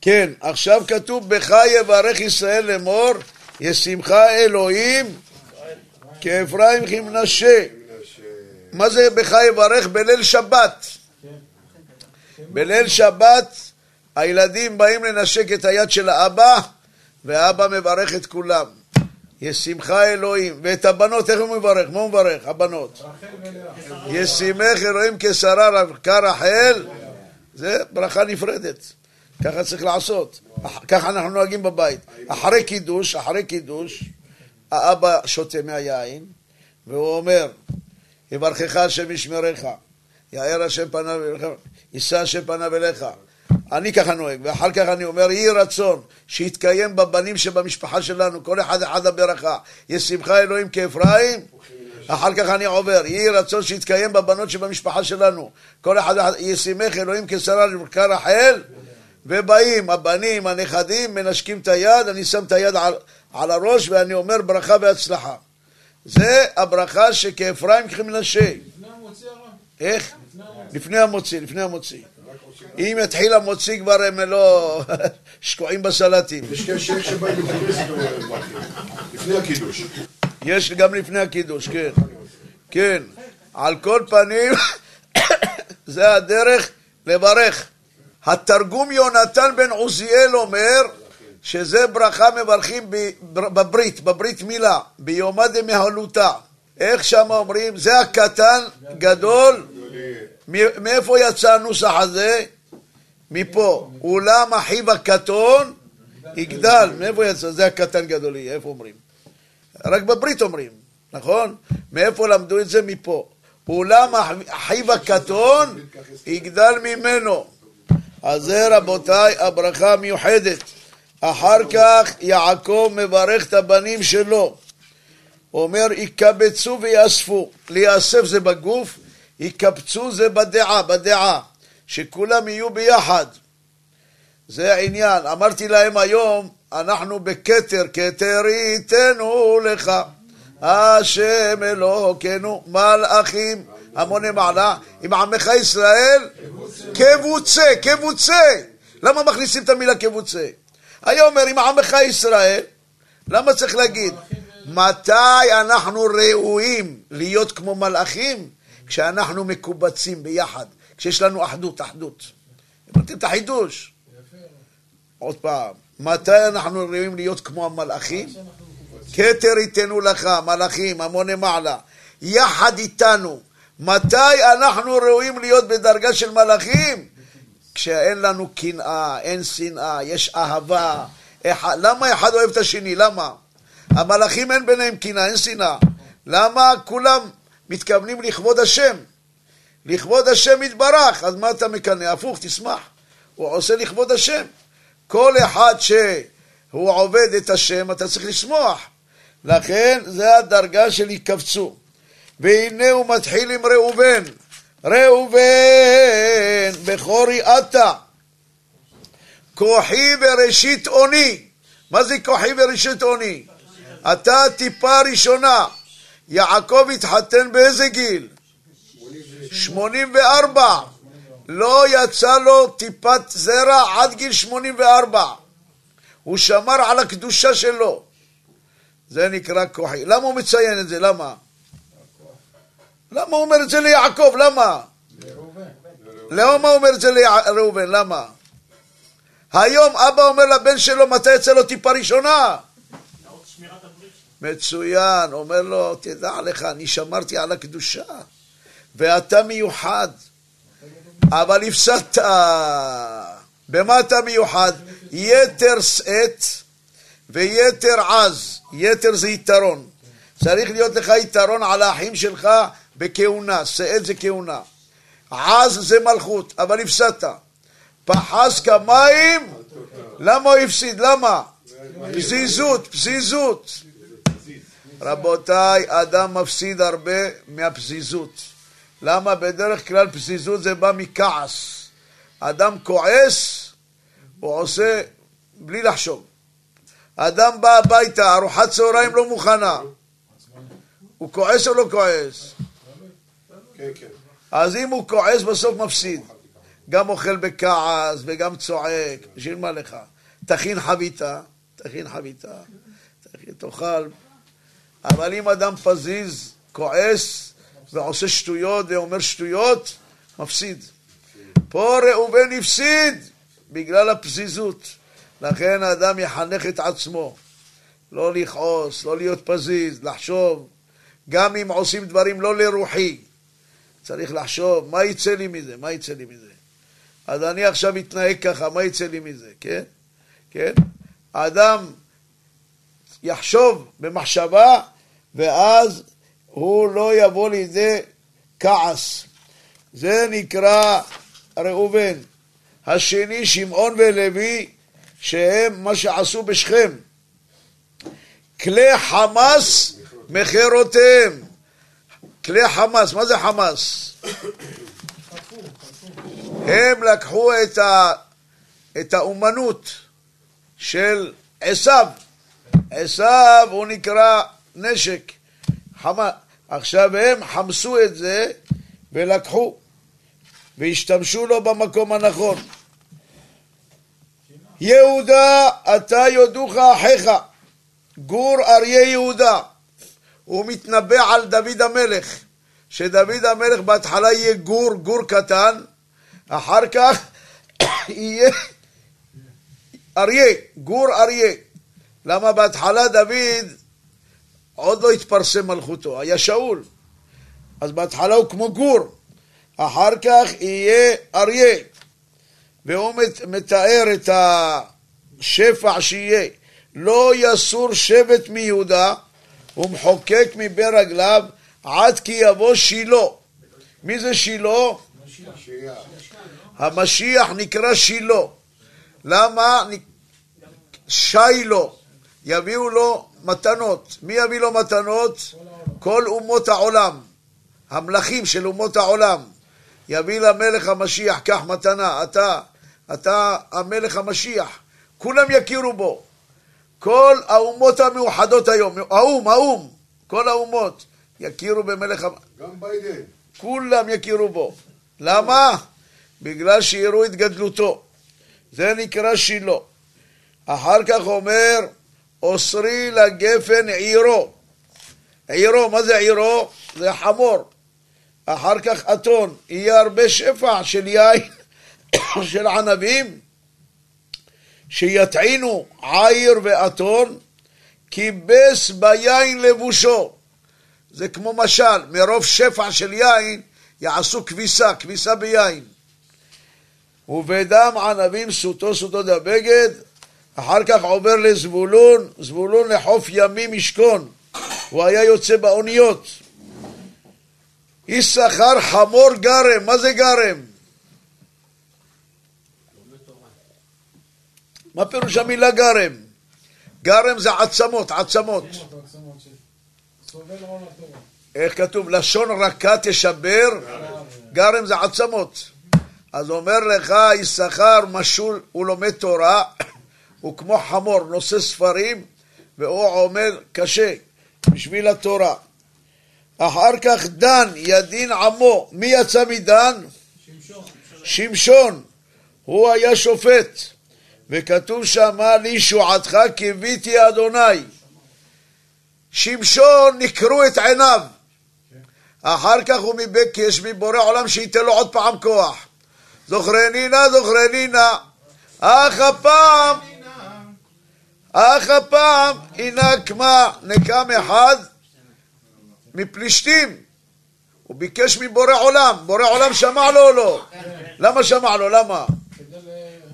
[0.00, 3.12] כן, עכשיו כתוב, בך יברך ישראל לאמור,
[3.60, 5.06] ישמך אלוהים
[6.20, 7.79] כאפרים כמנשה.
[8.72, 9.86] מה זה בך יברך?
[9.86, 10.86] בליל שבת.
[12.52, 13.56] בליל שבת
[14.16, 16.60] הילדים באים לנשק את היד של האבא,
[17.24, 18.66] והאבא מברך את כולם.
[19.40, 20.60] ישמך אלוהים.
[20.62, 21.90] ואת הבנות, איך הוא מברך?
[21.90, 22.46] מה הוא מברך?
[22.46, 23.02] הבנות.
[24.06, 26.86] ישימך אלוהים כשרה רבקה רחל,
[27.54, 28.92] זה ברכה נפרדת.
[29.44, 30.40] ככה צריך לעשות.
[30.88, 32.00] ככה אנחנו נוהגים בבית.
[32.28, 34.04] אחרי קידוש, אחרי קידוש,
[34.70, 36.24] האבא שותה מהיין,
[36.86, 37.50] והוא אומר,
[38.32, 39.64] יברכך השם ישמרך,
[40.32, 41.46] יאר השם פניו אליך,
[41.92, 43.04] יישא השם פניו אליך.
[43.72, 48.82] אני ככה נוהג, ואחר כך אני אומר, יהי רצון שיתקיים בבנים שבמשפחה שלנו, כל אחד
[48.82, 49.56] אחד הברכה.
[49.88, 51.40] ישמך אלוהים כאפרים,
[52.06, 57.24] אחר כך אני עובר, יהי רצון שיתקיים בבנות שבמשפחה שלנו, כל אחד אחד, ישימך אלוהים
[57.28, 58.62] כשרה לברכה רחל,
[59.26, 62.94] ובאים הבנים, הנכדים, מנשקים את היד, אני שם את היד על,
[63.32, 65.34] על הראש ואני אומר ברכה והצלחה.
[66.04, 68.40] זה הברכה שכאפרים כמנשה.
[68.40, 69.38] לפני המוציא הרב?
[69.80, 70.12] איך?
[70.72, 72.02] לפני המוציא, לפני המוציא.
[72.78, 74.80] אם יתחיל המוציא כבר הם לא
[75.40, 76.44] שקועים בסלטים.
[76.52, 77.46] יש כאלה שבאים.
[79.14, 79.82] לפני הקידוש.
[80.44, 81.90] יש גם לפני הקידוש, כן.
[82.70, 83.02] כן.
[83.54, 84.52] על כל פנים,
[85.86, 86.70] זה הדרך
[87.06, 87.68] לברך.
[88.24, 90.82] התרגום יונתן בן עוזיאל אומר
[91.42, 92.90] שזה ברכה מברכים
[93.32, 96.30] בברית, בברית מילה, ביומא דמהלותא.
[96.80, 97.76] איך שם אומרים?
[97.76, 98.60] זה הקטן,
[98.98, 99.66] גדול.
[100.80, 102.44] מאיפה יצא הנוסח הזה?
[103.30, 103.90] מפה.
[104.00, 105.72] אולם אחיו הקטון
[106.36, 106.90] יגדל.
[106.98, 107.50] מאיפה יצא?
[107.50, 108.36] זה הקטן גדול.
[108.36, 108.94] איפה אומרים?
[109.86, 110.70] רק בברית אומרים,
[111.12, 111.56] נכון?
[111.92, 112.82] מאיפה למדו את זה?
[112.82, 113.28] מפה.
[113.68, 114.14] אולם
[114.48, 115.80] אחיו הקטון
[116.26, 117.46] יגדל ממנו.
[118.22, 120.58] אז זה רבותיי הברכה המיוחדת.
[121.20, 124.56] אחר כך יעקב מברך את הבנים שלו.
[125.50, 127.50] הוא אומר, יקבצו ויאספו.
[127.70, 128.98] להיאסף זה בגוף,
[129.40, 131.40] יקבצו זה בדעה, בדעה.
[131.86, 133.26] שכולם יהיו ביחד.
[134.48, 135.26] זה העניין.
[135.26, 139.92] אמרתי להם היום, אנחנו בכתר, כתר ייתנו לך,
[140.62, 143.64] השם אלוקינו, מלאכים,
[143.96, 146.28] המוני מעלה, עם עמך ישראל,
[146.94, 148.42] כבוצה, כבוצה.
[149.02, 150.46] למה מכניסים את המילה כבוצה?
[151.02, 152.60] היה אומר, עם עמך ישראל,
[153.28, 154.14] למה צריך להגיד?
[154.66, 158.50] מתי אנחנו ראויים להיות כמו מלאכים?
[158.86, 162.24] כשאנחנו מקובצים ביחד, כשיש לנו אחדות, אחדות.
[162.88, 163.92] הבנתם את החידוש?
[165.18, 168.28] עוד פעם, מתי אנחנו ראויים להיות כמו המלאכים?
[169.12, 171.76] כתר ייתנו לך, מלאכים, המוני מעלה,
[172.22, 173.40] יחד איתנו.
[173.80, 177.08] מתי אנחנו ראויים להיות בדרגה של מלאכים?
[177.74, 181.04] כשאין לנו קנאה, אין שנאה, יש אהבה.
[181.46, 182.94] אחד, למה אחד אוהב את השני?
[182.94, 183.30] למה?
[183.90, 185.76] המלאכים אין ביניהם קינה, אין שנאה.
[186.26, 187.20] למה כולם
[187.70, 188.96] מתכוונים לכבוד השם?
[189.86, 192.04] לכבוד השם יתברך, אז מה אתה מקנא?
[192.04, 192.80] הפוך, תשמח.
[193.34, 194.42] הוא עושה לכבוד השם.
[195.06, 198.80] כל אחד שהוא עובד את השם, אתה צריך לשמוח.
[199.44, 201.76] לכן, זה הדרגה של יקבצו.
[202.40, 204.22] והנה הוא מתחיל עם ראובן.
[204.84, 205.40] ראובן,
[206.84, 207.92] בכורי אתה,
[209.54, 211.42] כוחי וראשית אוני.
[211.90, 213.46] מה זה כוחי וראשית אוני?
[214.12, 215.66] אתה טיפה ראשונה.
[216.28, 218.28] יעקב התחתן באיזה גיל?
[219.52, 220.80] 84.
[221.48, 225.24] לא יצא לו טיפת זרע עד גיל 84.
[226.22, 228.02] הוא שמר על הקדושה שלו.
[229.08, 230.04] זה נקרא כוחי.
[230.04, 230.98] למה הוא מציין את זה?
[230.98, 231.34] למה?
[233.12, 234.32] למה הוא אומר את זה ליעקב?
[234.38, 234.80] למה?
[236.30, 237.10] למה הוא אומר את זה
[237.46, 237.88] לראובן?
[237.88, 238.26] למה?
[239.52, 242.56] היום אבא אומר לבן שלו מתי יצא לו טיפה ראשונה?
[244.42, 248.04] מצוין, אומר לו, תדע לך, אני שמרתי על הקדושה,
[248.96, 250.08] ואתה מיוחד,
[251.32, 252.18] אבל הפסדת.
[253.68, 254.72] במה אתה מיוחד?
[255.12, 256.44] יתר שאת
[257.30, 258.60] ויתר עז.
[258.72, 259.88] יתר זה יתרון.
[260.44, 262.48] צריך להיות לך יתרון על האחים שלך
[263.00, 264.60] בכהונה, שאת זה כהונה.
[265.30, 267.24] עז זה מלכות, אבל הפסדת.
[268.04, 269.54] פחז כמים,
[270.18, 271.00] למה הוא הפסיד?
[271.00, 271.42] למה?
[272.14, 273.72] פזיזות, פזיזות.
[275.00, 278.42] רבותיי, אדם מפסיד הרבה מהפזיזות.
[279.02, 279.34] למה?
[279.34, 281.84] בדרך כלל פזיזות זה בא מכעס.
[282.40, 283.68] אדם כועס,
[284.40, 285.02] הוא עושה
[285.54, 286.24] בלי לחשוב.
[287.16, 289.80] אדם בא הביתה, ארוחת צהריים לא מוכנה.
[291.18, 292.54] הוא כועס או לא כועס?
[294.50, 296.20] אז אם הוא כועס בסוף מפסיד.
[296.88, 299.96] גם אוכל בכעס וגם צועק, בשביל מה לך?
[300.46, 301.40] תכין חביתה,
[301.76, 302.58] תכין חביתה,
[303.22, 304.08] תכין, תאכל.
[305.04, 307.52] אבל אם אדם פזיז, כועס
[307.92, 309.96] ועושה שטויות ואומר שטויות,
[310.38, 310.84] מפסיד.
[311.68, 313.14] פה ראובן הפסיד
[313.70, 314.88] בגלל הפזיזות.
[315.40, 317.36] לכן האדם יחנך את עצמו,
[318.12, 320.68] לא לכעוס, לא להיות פזיז, לחשוב.
[321.28, 323.20] גם אם עושים דברים לא לרוחי,
[324.02, 325.76] צריך לחשוב, מה יצא לי מזה?
[325.76, 326.50] מה יצא לי מזה?
[327.26, 329.50] אז אני עכשיו אתנהג ככה, מה יצא לי מזה?
[329.60, 329.82] כן?
[330.50, 330.72] כן?
[331.34, 331.86] האדם
[333.22, 334.80] יחשוב במחשבה,
[335.34, 336.02] ואז
[336.46, 337.98] הוא לא יבוא לידי
[338.60, 339.24] כעס.
[339.92, 341.00] זה נקרא
[341.58, 342.14] ראובן.
[342.86, 344.68] השני, שמעון ולוי,
[345.20, 346.92] שהם מה שעשו בשכם.
[348.60, 349.96] כלי חמאס
[350.28, 351.49] מכירותיהם.
[352.44, 354.12] כלי חמאס, מה זה חמאס?
[356.66, 358.12] הם לקחו את, ה,
[359.00, 359.90] את האומנות
[360.76, 362.06] של עשיו.
[362.90, 364.42] עשיו הוא נקרא
[364.76, 365.32] נשק.
[366.02, 366.30] חמה.
[366.68, 368.52] עכשיו הם חמסו את זה
[369.12, 369.76] ולקחו
[370.78, 372.58] והשתמשו לו במקום הנכון.
[374.80, 377.30] יהודה, אתה יודוך אחיך,
[378.18, 379.60] גור אריה יהודה.
[380.50, 382.38] הוא מתנבא על דוד המלך,
[382.88, 385.80] שדוד המלך בהתחלה יהיה גור, גור קטן,
[386.48, 387.26] אחר כך
[388.08, 388.50] יהיה
[390.18, 391.52] אריה, גור אריה.
[392.24, 393.66] למה בהתחלה דוד
[394.74, 396.84] עוד לא התפרסם מלכותו, היה שאול.
[397.80, 399.14] אז בהתחלה הוא כמו גור,
[399.76, 401.76] אחר כך יהיה אריה.
[402.86, 403.14] והוא
[403.46, 406.48] מתאר את השפע שיהיה.
[406.94, 409.14] לא יסור שבט מיהודה,
[409.74, 411.44] הוא מחוקק מבין רגליו
[411.84, 413.26] עד כי יבוא שילה.
[414.02, 414.88] מי זה שילה?
[416.78, 418.40] המשיח נקרא שילה.
[419.24, 419.82] למה?
[421.08, 421.96] שיילו.
[422.44, 424.16] יביאו לו מתנות.
[424.22, 425.54] מי יביא לו מתנות?
[425.98, 427.20] כל אומות העולם.
[427.90, 429.40] המלכים של אומות העולם.
[430.08, 432.60] יביא למלך המשיח, קח מתנה, אתה,
[433.14, 434.78] אתה המלך המשיח.
[435.18, 436.22] כולם יכירו בו.
[437.00, 439.88] כל האומות המאוחדות היום, האו"ם, האו"ם,
[440.26, 441.06] כל האומות
[441.40, 442.26] יכירו במלך.
[442.60, 443.22] גם ביידן.
[443.58, 444.74] כולם יכירו בו.
[445.20, 445.76] למה?
[446.42, 448.02] בגלל שיראו את גדלותו.
[448.72, 449.72] זה נקרא שילה.
[450.66, 451.78] אחר כך אומר,
[452.42, 454.52] אוסרי לגפן עירו.
[455.48, 456.70] עירו, מה זה עירו?
[456.96, 457.70] זה חמור.
[458.46, 461.42] אחר כך אתון, יהיה הרבה שפע של יין,
[462.52, 463.40] של ענבים,
[464.90, 467.38] שיטעינו עיר ואתון,
[468.10, 470.32] כיבס ביין לבושו.
[471.12, 473.60] זה כמו משל, מרוב שפע של יין
[474.00, 475.84] יעשו כביסה, כביסה ביין.
[477.28, 479.88] ובדם ענבים סוטו סוטו דבגד,
[480.54, 484.28] אחר כך עובר לזבולון, זבולון לחוף ימים ישכון,
[484.90, 486.26] הוא היה יוצא באוניות.
[488.08, 490.69] יששכר חמור גרם, מה זה גרם?
[494.94, 496.12] מה פירוש המילה גרם?
[497.02, 498.64] גרם זה עצמות, עצמות.
[501.54, 502.10] איך כתוב?
[502.10, 503.68] לשון רכה תשבר,
[504.52, 505.70] גרם זה עצמות.
[506.32, 509.64] אז אומר לך, יששכר משול, הוא לומד תורה,
[510.40, 512.24] הוא כמו חמור, נושא ספרים,
[512.78, 514.14] והוא עומד קשה
[514.70, 515.54] בשביל התורה.
[516.58, 518.88] אחר כך דן, ידין עמו.
[518.92, 519.94] מי יצא מדן?
[520.46, 520.84] שמשון.
[521.24, 522.02] שמשון.
[522.64, 523.80] הוא היה שופט.
[524.50, 527.84] וכתוב שמה לישועתך קיוויתי אדוני.
[529.30, 531.20] שמשון נקרו את עיניו.
[532.42, 535.86] אחר כך הוא מבקש מבורא עולם שייתן לו עוד פעם כוח.
[536.48, 538.14] זוכרני נא, זוכרני נא.
[538.80, 539.96] אך הפעם,
[541.52, 544.76] אך הפעם ינק מה נקם אחד
[546.14, 546.96] מפלישתים.
[547.82, 550.64] הוא ביקש מבורא עולם, בורא עולם שמע לו או לא?
[551.18, 551.88] למה שמע לו?
[551.88, 552.26] למה?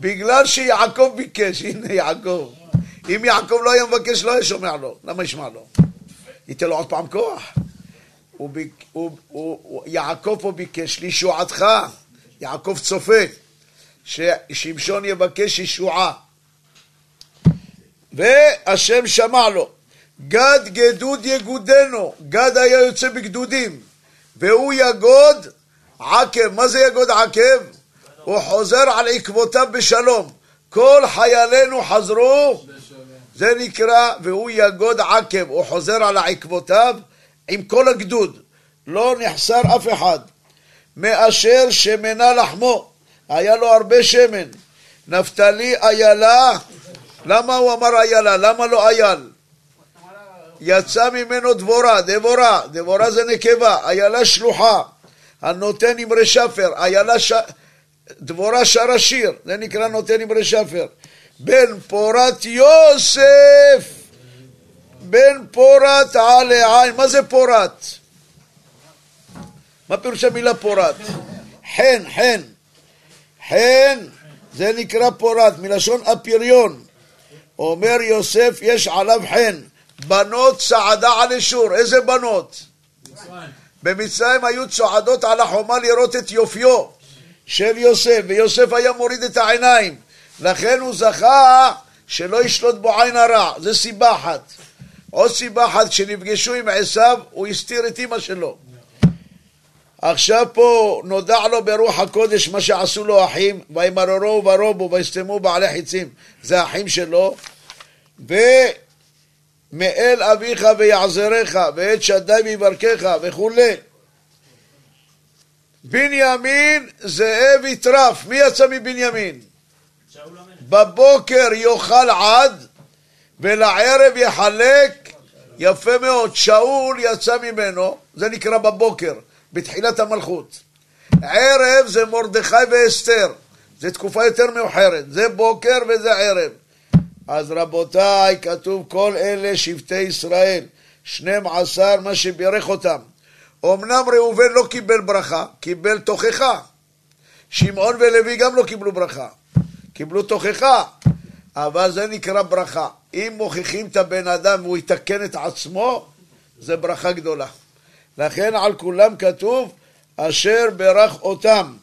[0.00, 2.52] בגלל שיעקב ביקש, הנה יעקב.
[3.08, 4.98] אם יעקב לא היה מבקש, לא היה שומע לו.
[5.04, 5.66] למה ישמע לו?
[6.48, 7.42] ייתן לו עוד פעם כוח.
[8.36, 11.64] הוא, ביק- הוא, הוא, הוא, יעקב פה ביקש לישועתך,
[12.40, 13.22] יעקב צופה,
[14.04, 16.12] ששמשון יבקש ישועה.
[18.12, 19.70] והשם שמע לו.
[20.28, 23.80] גד גדוד יגודנו, גד היה יוצא בגדודים,
[24.36, 25.46] והוא יגוד
[25.98, 26.48] עקב.
[26.54, 27.75] מה זה יגוד עקב?
[28.26, 30.32] הוא חוזר על עקבותיו בשלום.
[30.70, 32.64] כל חיילינו חזרו,
[33.34, 36.96] זה נקרא, והוא יגוד עקב, הוא חוזר על עקבותיו
[37.48, 38.38] עם כל הגדוד.
[38.86, 40.18] לא נחסר אף אחד.
[40.96, 42.90] מאשר שמנה לחמו,
[43.28, 44.48] היה לו הרבה שמן.
[45.08, 46.52] נפתלי איילה,
[47.26, 48.36] למה הוא אמר איילה?
[48.36, 49.30] למה לא אייל?
[50.60, 54.82] יצא ממנו דבורה, דבורה, דבורה זה נקבה, איילה שלוחה,
[55.42, 57.32] הנותן אמרי שפר, איילה ש...
[58.20, 60.86] דבורה שרה שיר, זה נקרא נותן אמרי שפר.
[61.38, 63.92] בן פורת יוסף,
[65.00, 67.84] בן פורת עלי עין, מה זה פורת?
[69.88, 70.94] מה פירוש המילה פורת?
[71.76, 72.40] חן, חן.
[73.48, 73.98] חן
[74.54, 76.84] זה נקרא פורת, מלשון אפיריון.
[77.58, 79.60] אומר יוסף, יש עליו חן.
[80.06, 81.74] בנות צעדה על אישור.
[81.74, 82.62] איזה בנות?
[83.12, 83.50] מצרים.
[83.82, 86.95] במצרים היו צועדות על החומה לראות את יופיו
[87.46, 89.96] של יוסף, ויוסף היה מוריד את העיניים.
[90.40, 91.72] לכן הוא זכה
[92.06, 93.52] שלא ישלוט בו עין הרע.
[93.58, 94.52] זה סיבה אחת.
[95.10, 98.56] עוד סיבה אחת, כשנפגשו עם עשיו, הוא הסתיר את אמא שלו.
[100.02, 106.08] עכשיו פה נודע לו ברוח הקודש מה שעשו לו אחים, וימררו וברובו ויסתמו בעלי חיצים,
[106.42, 107.36] זה האחים שלו,
[109.72, 113.76] ומאל אביך ויעזרך, ואת שדי ויברכך וכולי.
[115.88, 119.40] בנימין זאב יטרף, מי יצא מבנימין?
[120.68, 122.66] בבוקר יאכל עד
[123.40, 125.12] ולערב יחלק,
[125.58, 129.14] יפה מאוד, שאול יצא ממנו, זה נקרא בבוקר,
[129.52, 130.58] בתחילת המלכות.
[131.22, 133.32] ערב זה מרדכי ואסתר,
[133.80, 136.50] זה תקופה יותר מאוחרת, זה בוקר וזה ערב.
[137.28, 140.64] אז רבותיי, כתוב כל אלה שבטי ישראל,
[141.04, 142.98] 12 מה שבירך אותם.
[143.64, 146.60] אמנם ראובן לא קיבל ברכה, קיבל תוכחה.
[147.50, 149.28] שמעון ולוי גם לא קיבלו ברכה,
[149.92, 150.84] קיבלו תוכחה.
[151.56, 152.88] אבל זה נקרא ברכה.
[153.14, 156.06] אם מוכיחים את הבן אדם והוא יתקן את עצמו,
[156.60, 157.46] זה ברכה גדולה.
[158.18, 159.72] לכן על כולם כתוב
[160.16, 161.76] אשר ברך אותם.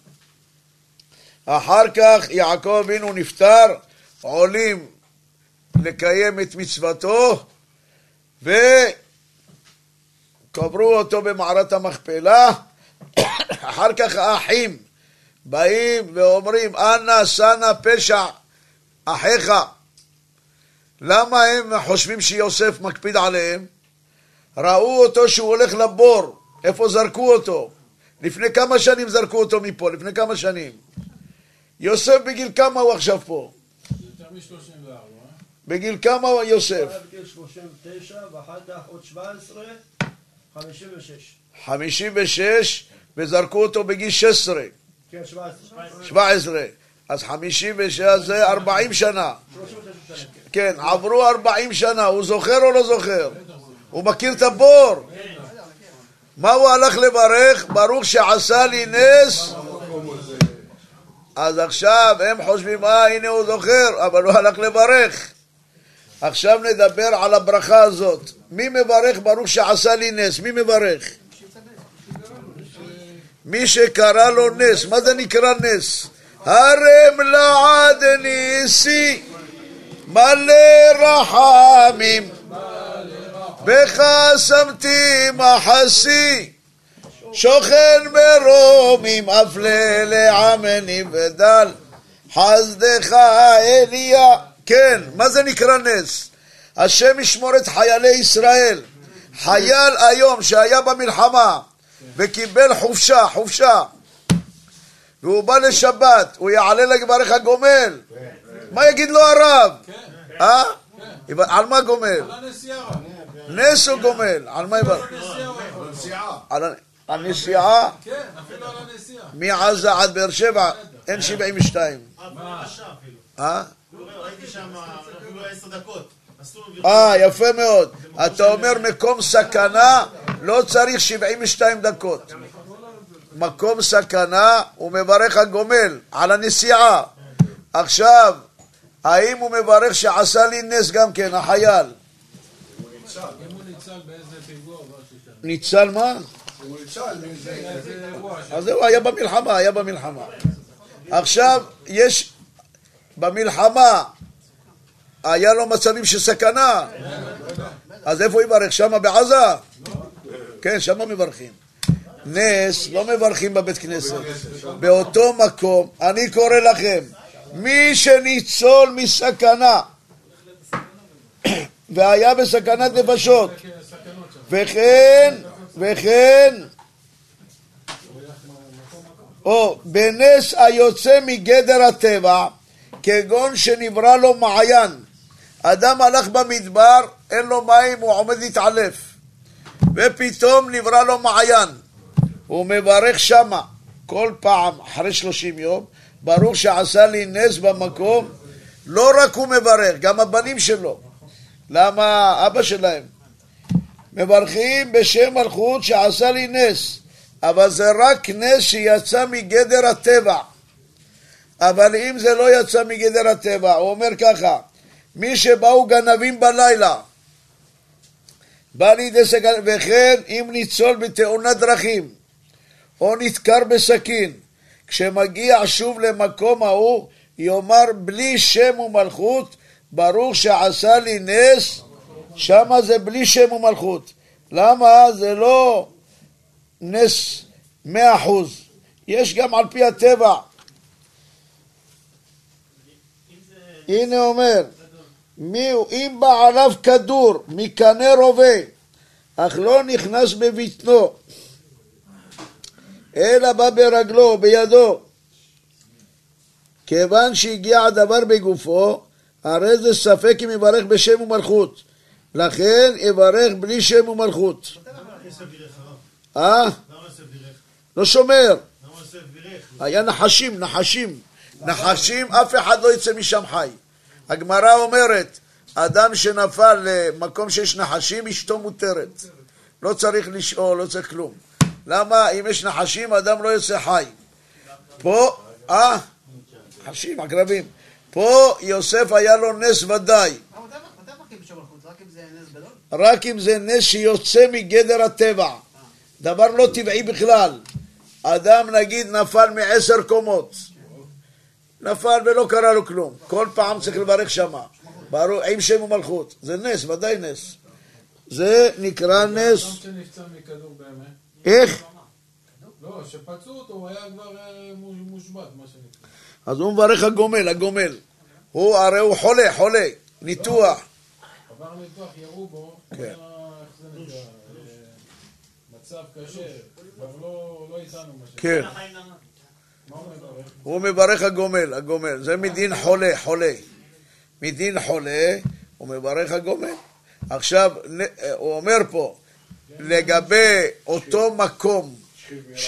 [1.46, 3.66] אחר כך יעקב אבינו נפטר,
[4.22, 4.86] עולים
[5.84, 7.46] לקיים את מצוותו
[10.58, 12.52] וקברו אותו במערת המכפלה.
[13.50, 14.78] אחר כך האחים
[15.46, 18.26] באים ואומרים אנא שנא פשע
[19.06, 19.52] אחיך.
[21.02, 23.66] למה הם חושבים שיוסף מקפיד עליהם?
[24.58, 27.72] ראו אותו שהוא הולך לבור, איפה זרקו אותו?
[28.22, 30.72] לפני כמה שנים זרקו אותו מפה, לפני כמה שנים.
[31.80, 33.52] יוסף בגיל כמה הוא עכשיו פה?
[33.90, 34.98] זה יותר מ-34, אה?
[35.68, 36.88] בגיל כמה הוא יוסף?
[36.90, 39.64] היה בגיל 39 ואחר כך עוד 17,
[40.54, 41.36] 56.
[41.66, 42.86] 56
[43.18, 44.64] וזרקו אותו בגיל 16,
[45.12, 46.04] כן, 17.
[46.04, 46.66] 17.
[47.10, 49.34] אז 56 זה 40 שנה.
[49.54, 50.30] 39 שנה.
[50.52, 53.30] כן, עברו 40 שנה, הוא זוכר או לא זוכר?
[53.90, 55.10] הוא מכיר את הבור.
[56.38, 57.66] מה הוא הלך לברך?
[57.70, 59.54] ברוך שעשה לי נס.
[61.36, 65.33] אז עכשיו הם חושבים, אה, הנה הוא זוכר, אבל הוא הלך לברך.
[66.24, 68.30] עכשיו נדבר על הברכה הזאת.
[68.52, 70.40] מי מברך ברוך שעשה לי נס?
[70.40, 71.04] מי מברך?
[73.46, 74.86] מי שקרא לו נס.
[74.86, 76.08] מה זה נקרא נס?
[76.46, 79.22] הרם לעד ניסי
[80.08, 80.54] מלא
[81.00, 82.30] רחמים
[83.64, 84.04] בך
[84.38, 86.52] שמתי מחסי
[87.34, 89.58] שוכן מרומים אף
[90.06, 91.68] לעמני ודל
[92.34, 96.30] חסדך אליה כן, מה זה נקרא נס?
[96.78, 98.82] השם ישמור את חיילי ישראל
[99.40, 101.60] חייל היום שהיה במלחמה
[102.16, 103.82] וקיבל חופשה, חופשה
[105.24, 108.00] והוא בא לשבת, הוא יעלה לברך הגומל
[108.72, 109.72] מה יגיד לו הרב?
[110.42, 110.64] אה?
[111.48, 112.08] על מה גומל?
[112.08, 112.90] על הנסיעה.
[113.48, 114.48] נס או גומל?
[114.48, 115.12] על מה יברך?
[115.12, 115.74] הנסיעה רק.
[115.78, 116.38] בנסיעה.
[116.50, 116.64] על
[117.08, 119.26] הנסיעה כן, אפילו על הנסיעה.
[119.34, 120.72] מעזה עד באר שבע
[121.08, 122.00] אין 72
[122.34, 122.64] מה?
[123.40, 123.64] אה?
[126.42, 127.94] אסור אה, יפה מאוד.
[128.26, 130.06] אתה אומר מקום סכנה,
[130.42, 132.34] לא צריך 72 דקות.
[133.36, 137.04] מקום סכנה, הוא מברך הגומל על הנסיעה.
[137.74, 138.36] עכשיו,
[139.04, 141.86] האם הוא מברך שעשה לי נס גם כן, החייל?
[145.44, 146.14] ניצל מה?
[148.52, 150.22] אז זהו, היה במלחמה, היה במלחמה.
[151.12, 152.33] עכשיו, יש
[153.18, 154.04] במלחמה,
[155.24, 156.88] היה לו מצבים של סכנה.
[158.06, 158.74] אז איפה יברך?
[158.74, 159.46] שמה בעזה?
[160.62, 161.52] כן, שמה מברכים.
[162.26, 164.16] נס, לא מברכים בבית כנסת.
[164.80, 167.00] באותו מקום, אני קורא לכם,
[167.54, 169.82] מי שניצול מסכנה
[171.90, 173.52] והיה בסכנת נפשות.
[174.50, 175.36] וכן,
[175.78, 176.56] וכן,
[179.46, 182.48] או בנס היוצא מגדר הטבע,
[183.04, 184.92] כגון שנברא לו מעיין.
[185.64, 187.00] אדם הלך במדבר,
[187.32, 188.96] אין לו מים, הוא עומד להתעלף.
[189.96, 191.70] ופתאום נברא לו מעיין.
[192.48, 193.62] הוא מברך שמה,
[194.06, 195.86] כל פעם, אחרי שלושים יום,
[196.22, 198.30] ברוך שעשה לי נס במקום.
[198.86, 201.00] לא רק הוא מברך, גם הבנים שלו.
[201.70, 202.36] למה?
[202.48, 203.04] אבא שלהם.
[204.14, 207.00] מברכים בשם מלכות שעשה לי נס,
[207.44, 210.38] אבל זה רק נס שיצא מגדר הטבע.
[211.62, 214.60] אבל אם זה לא יצא מגדר הטבע, הוא אומר ככה,
[215.16, 216.96] מי שבאו גנבים בלילה,
[218.74, 222.10] בא לידי סכנה, וכן אם ניצול בתאונת דרכים,
[223.02, 224.32] או נדקר בסכין,
[224.88, 229.56] כשמגיע שוב למקום ההוא, יאמר בלי שם ומלכות,
[229.92, 231.82] ברוך שעשה לי נס,
[232.36, 234.14] שמה זה בלי שם ומלכות.
[234.52, 235.12] למה?
[235.12, 235.88] זה לא
[236.82, 237.42] נס
[237.86, 238.62] מאה אחוז.
[239.08, 240.36] יש גם על פי הטבע.
[243.88, 244.64] הנה אומר,
[245.38, 245.88] מי הוא?
[245.92, 248.54] אם בא עליו כדור מקנה רובה,
[249.36, 251.14] אך לא נכנס בבטנו,
[253.16, 255.00] אלא בא ברגלו, בידו.
[256.86, 259.02] כיוון שהגיע הדבר בגופו,
[259.44, 261.82] הרי זה ספק אם יברך בשם ומלכות.
[262.36, 264.72] לכן יברך בלי שם ומלכות.
[266.38, 266.70] אה?
[267.98, 268.56] לא שומר.
[269.80, 271.20] היה נחשים, נחשים.
[271.66, 273.70] נחשים, אף אחד לא יצא משם חי.
[274.30, 275.40] הגמרא אומרת,
[275.76, 279.24] אדם שנפל למקום שיש נחשים, אשתו מותרת.
[279.82, 281.34] לא צריך לשאול, לא צריך כלום.
[281.88, 282.30] למה?
[282.30, 284.06] אם יש נחשים, אדם לא יוצא חי.
[284.98, 285.38] פה,
[285.70, 285.98] אה?
[286.88, 287.66] נחשים, עקרבים.
[288.12, 290.38] פה יוסף היה לו נס ודאי.
[292.92, 295.50] רק אם זה נס שיוצא מגדר הטבע.
[296.22, 297.60] דבר לא טבעי בכלל.
[298.24, 300.56] אדם נגיד נפל מעשר קומות.
[301.84, 303.14] נפל ולא קרה לו כלום.
[303.28, 304.64] כל פעם צריך לברך שמה.
[305.10, 306.36] ברור, עם שם ומלכות.
[306.42, 307.56] זה נס, ודאי נס.
[308.28, 309.64] זה נקרא נס.
[311.46, 311.84] איך?
[312.82, 316.10] לא, שפצעו אותו, הוא היה כבר אה, מושבת, מה שנקרא.
[316.46, 317.98] אז הוא מברך הגומל, הגומל.
[318.52, 319.88] הוא הרי הוא חולה, חולה.
[320.22, 320.82] ניתוח.
[321.50, 322.98] עבר ניתוח, ירו בו, כן.
[322.98, 324.22] היה, איך זה נקרא, אה,
[325.74, 326.48] מצב קשה,
[326.96, 328.62] כבר לא לא איתנו מה שנקרא.
[328.62, 328.62] כן.
[330.64, 331.22] הוא מברך?
[331.22, 332.24] הגומל, הגומל.
[332.24, 333.54] זה מדין חולה, חולה.
[334.42, 335.38] מדין חולה,
[335.78, 336.74] הוא מברך הגומל.
[337.30, 338.02] עכשיו, נ-
[338.38, 339.16] הוא אומר פה,
[339.80, 340.58] לגבי
[340.88, 341.96] אותו מקום,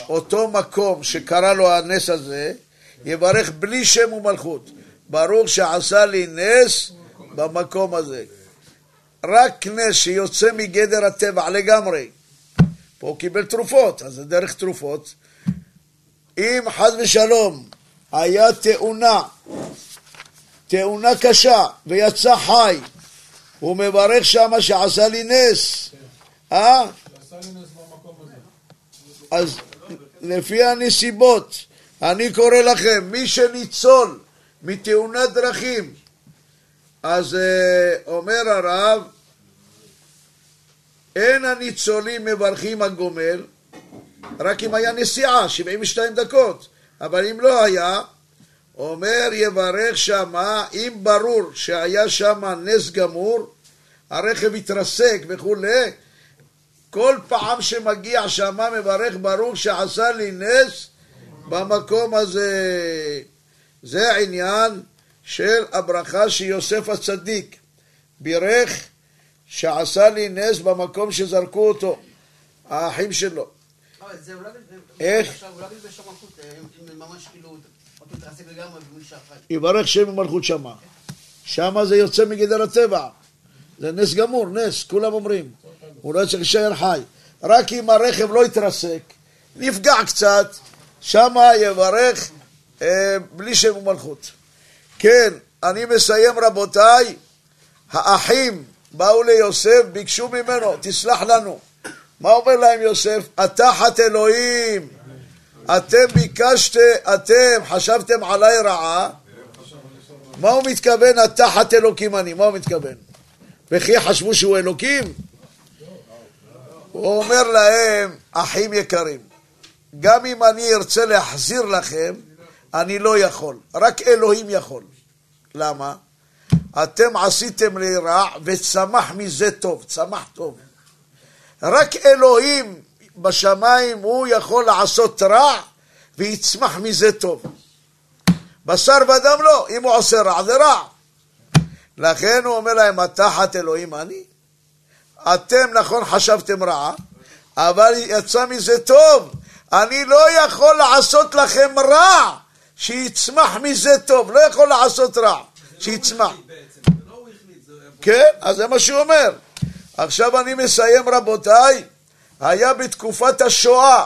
[0.09, 2.53] אותו מקום שקרה לו הנס הזה,
[3.05, 4.70] יברך בלי שם ומלכות.
[5.09, 6.91] ברוך שעשה לי נס
[7.36, 8.26] במקום הזה.
[9.26, 12.09] רק נס שיוצא מגדר הטבע לגמרי.
[12.99, 15.13] פה הוא קיבל תרופות, אז זה דרך תרופות.
[16.38, 17.70] אם חס ושלום
[18.12, 19.22] היה תאונה,
[20.68, 22.80] תאונה קשה, ויצא חי,
[23.60, 25.90] הוא מברך שמה שעשה לי נס.
[26.52, 26.84] אה?
[29.32, 29.58] אז
[30.22, 31.56] לפי הנסיבות,
[32.02, 34.20] אני קורא לכם, מי שניצול
[34.64, 35.94] מתאונת דרכים,
[37.04, 39.04] אז אה, אומר הרב,
[41.16, 43.44] אין הניצולים מברכים הגומל,
[44.40, 46.68] רק אם היה נסיעה, 72 דקות,
[47.02, 48.02] אבל אם לא היה,
[48.78, 53.54] אומר יברך שמה, אם ברור שהיה שמה נס גמור,
[54.10, 55.92] הרכב התרסק וכולי,
[56.90, 60.88] כל פעם שמגיע שמה מברך ברוך שעשה לי נס
[61.50, 63.22] במקום הזה.
[63.84, 64.82] זה העניין
[65.24, 67.56] של הברכה שיוסף הצדיק
[68.20, 68.88] בירך
[69.46, 72.00] שעשה לי נס במקום שזרקו אותו,
[72.70, 73.55] האחים שלו.
[74.22, 74.49] זה אולי...
[74.99, 75.43] איך?
[75.55, 77.57] אולי בשם מלכות, אה, ממש כאילו...
[79.49, 80.76] יברך שם ומלכות שמה.
[81.45, 83.07] שמה זה יוצא מגדר הטבע.
[83.80, 85.51] זה נס גמור, נס, כולם אומרים.
[86.01, 86.99] הוא לא צריך להישאר חי.
[87.43, 89.01] רק אם הרכב לא יתרסק,
[89.55, 90.55] נפגע קצת,
[91.01, 92.32] שמה יברך
[92.82, 94.32] אה, בלי שם ומלכות.
[94.99, 97.16] כן, אני מסיים רבותיי,
[97.91, 101.59] האחים באו ליוסף, ביקשו ממנו, תסלח לנו.
[102.20, 103.28] מה אומר להם יוסף?
[103.38, 104.88] התחת אלוהים.
[105.66, 106.80] אתם ביקשתם,
[107.13, 109.09] אתם חשבתם עליי רעה,
[110.39, 112.34] מה הוא מתכוון התחת אלוקים אני?
[112.34, 112.93] מה הוא מתכוון?
[113.72, 115.03] וכי חשבו שהוא אלוקים?
[116.91, 119.20] הוא אומר להם, אחים יקרים,
[119.99, 122.13] גם אם אני ארצה להחזיר לכם,
[122.74, 124.84] אני לא יכול, רק אלוהים יכול.
[125.55, 125.95] למה?
[126.84, 130.57] אתם עשיתם לי רע וצמח מזה טוב, צמח טוב.
[131.66, 132.82] רק אלוהים
[133.18, 135.61] בשמיים הוא יכול לעשות רע
[136.18, 137.41] ויצמח מזה טוב.
[138.66, 140.84] בשר ודם לא, אם הוא עושה רע זה רע.
[141.97, 144.24] לכן הוא אומר להם, התחת אלוהים אני?
[145.34, 146.91] אתם נכון חשבתם רע,
[147.57, 149.32] אבל יצא מזה טוב.
[149.74, 152.38] אני לא יכול לעשות לכם רע
[152.76, 155.41] שיצמח מזה טוב, לא יכול לעשות רע,
[155.80, 156.32] שיצמח.
[157.07, 158.01] לא בו.
[158.01, 159.32] כן, אז זה מה שהוא אומר.
[159.98, 161.84] עכשיו אני מסיים רבותיי,
[162.39, 164.06] היה בתקופת השואה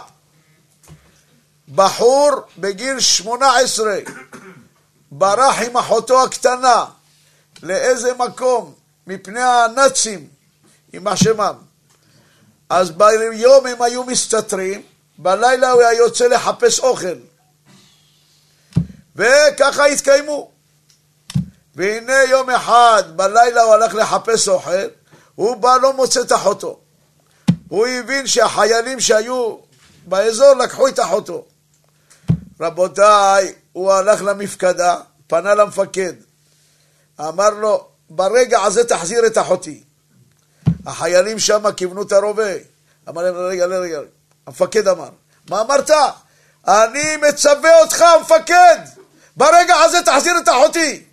[1.75, 3.97] בחור בגיל 18
[5.11, 6.85] ברח עם אחותו הקטנה
[7.63, 8.73] לאיזה מקום
[9.07, 10.27] מפני הנאצים,
[10.93, 11.53] יימח שמם.
[12.69, 14.81] אז ביום הם היו מסתתרים,
[15.17, 17.17] בלילה הוא היה יוצא לחפש אוכל.
[19.15, 20.51] וככה התקיימו.
[21.75, 24.87] והנה יום אחד בלילה הוא הלך לחפש אוכל,
[25.39, 26.79] הוא בא לא מוצא את אחותו.
[27.67, 29.57] הוא הבין שהחיילים שהיו
[30.05, 31.45] באזור לקחו את אחותו.
[32.61, 34.95] רבותיי, הוא הלך למפקדה,
[35.27, 36.13] פנה למפקד,
[37.19, 39.83] אמר לו, ברגע הזה תחזיר את אחותי.
[40.85, 42.53] החיילים שם כיוונו את הרובה.
[43.09, 43.99] אמר להם, רגע, רגע, רגע.
[44.47, 45.09] המפקד אמר,
[45.49, 45.89] מה אמרת?
[46.67, 48.77] אני מצווה אותך, המפקד!
[49.37, 51.03] ברגע הזה תחזיר את אחותי!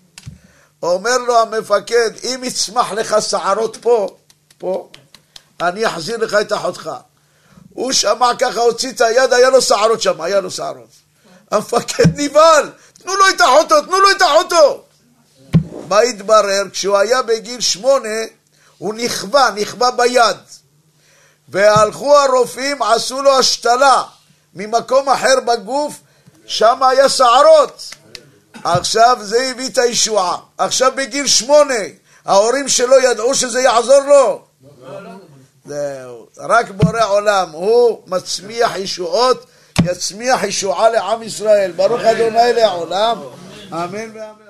[0.83, 4.16] אומר לו המפקד, אם יצמח לך שערות פה,
[4.59, 4.89] פה,
[5.61, 6.91] אני אחזיר לך את אחותך.
[7.74, 10.89] הוא שמע ככה, הוציא את היד, היה לו שערות שם, היה לו שערות.
[11.51, 12.70] המפקד נבהל,
[13.03, 14.83] תנו לו את אחותו, תנו לו את אחותו.
[15.89, 16.62] מה התברר?
[16.72, 18.18] כשהוא היה בגיל שמונה,
[18.79, 20.37] הוא נכווה, נכווה ביד.
[21.49, 24.03] והלכו הרופאים, עשו לו השתלה
[24.55, 26.01] ממקום אחר בגוף,
[26.47, 27.95] שם היה שערות.
[28.65, 30.37] עכשיו זה הביא את הישועה.
[30.59, 31.75] עכשיו בגיל שמונה,
[32.25, 34.43] ההורים שלו ידעו שזה יעזור לו?
[35.65, 36.27] זהו.
[36.39, 39.47] רק בורא עולם, הוא מצמיח ישועות,
[39.85, 41.73] יצמיח ישועה לעם ישראל.
[41.73, 43.19] ברוך אדוני לעולם,
[43.73, 44.45] אמן ואמן.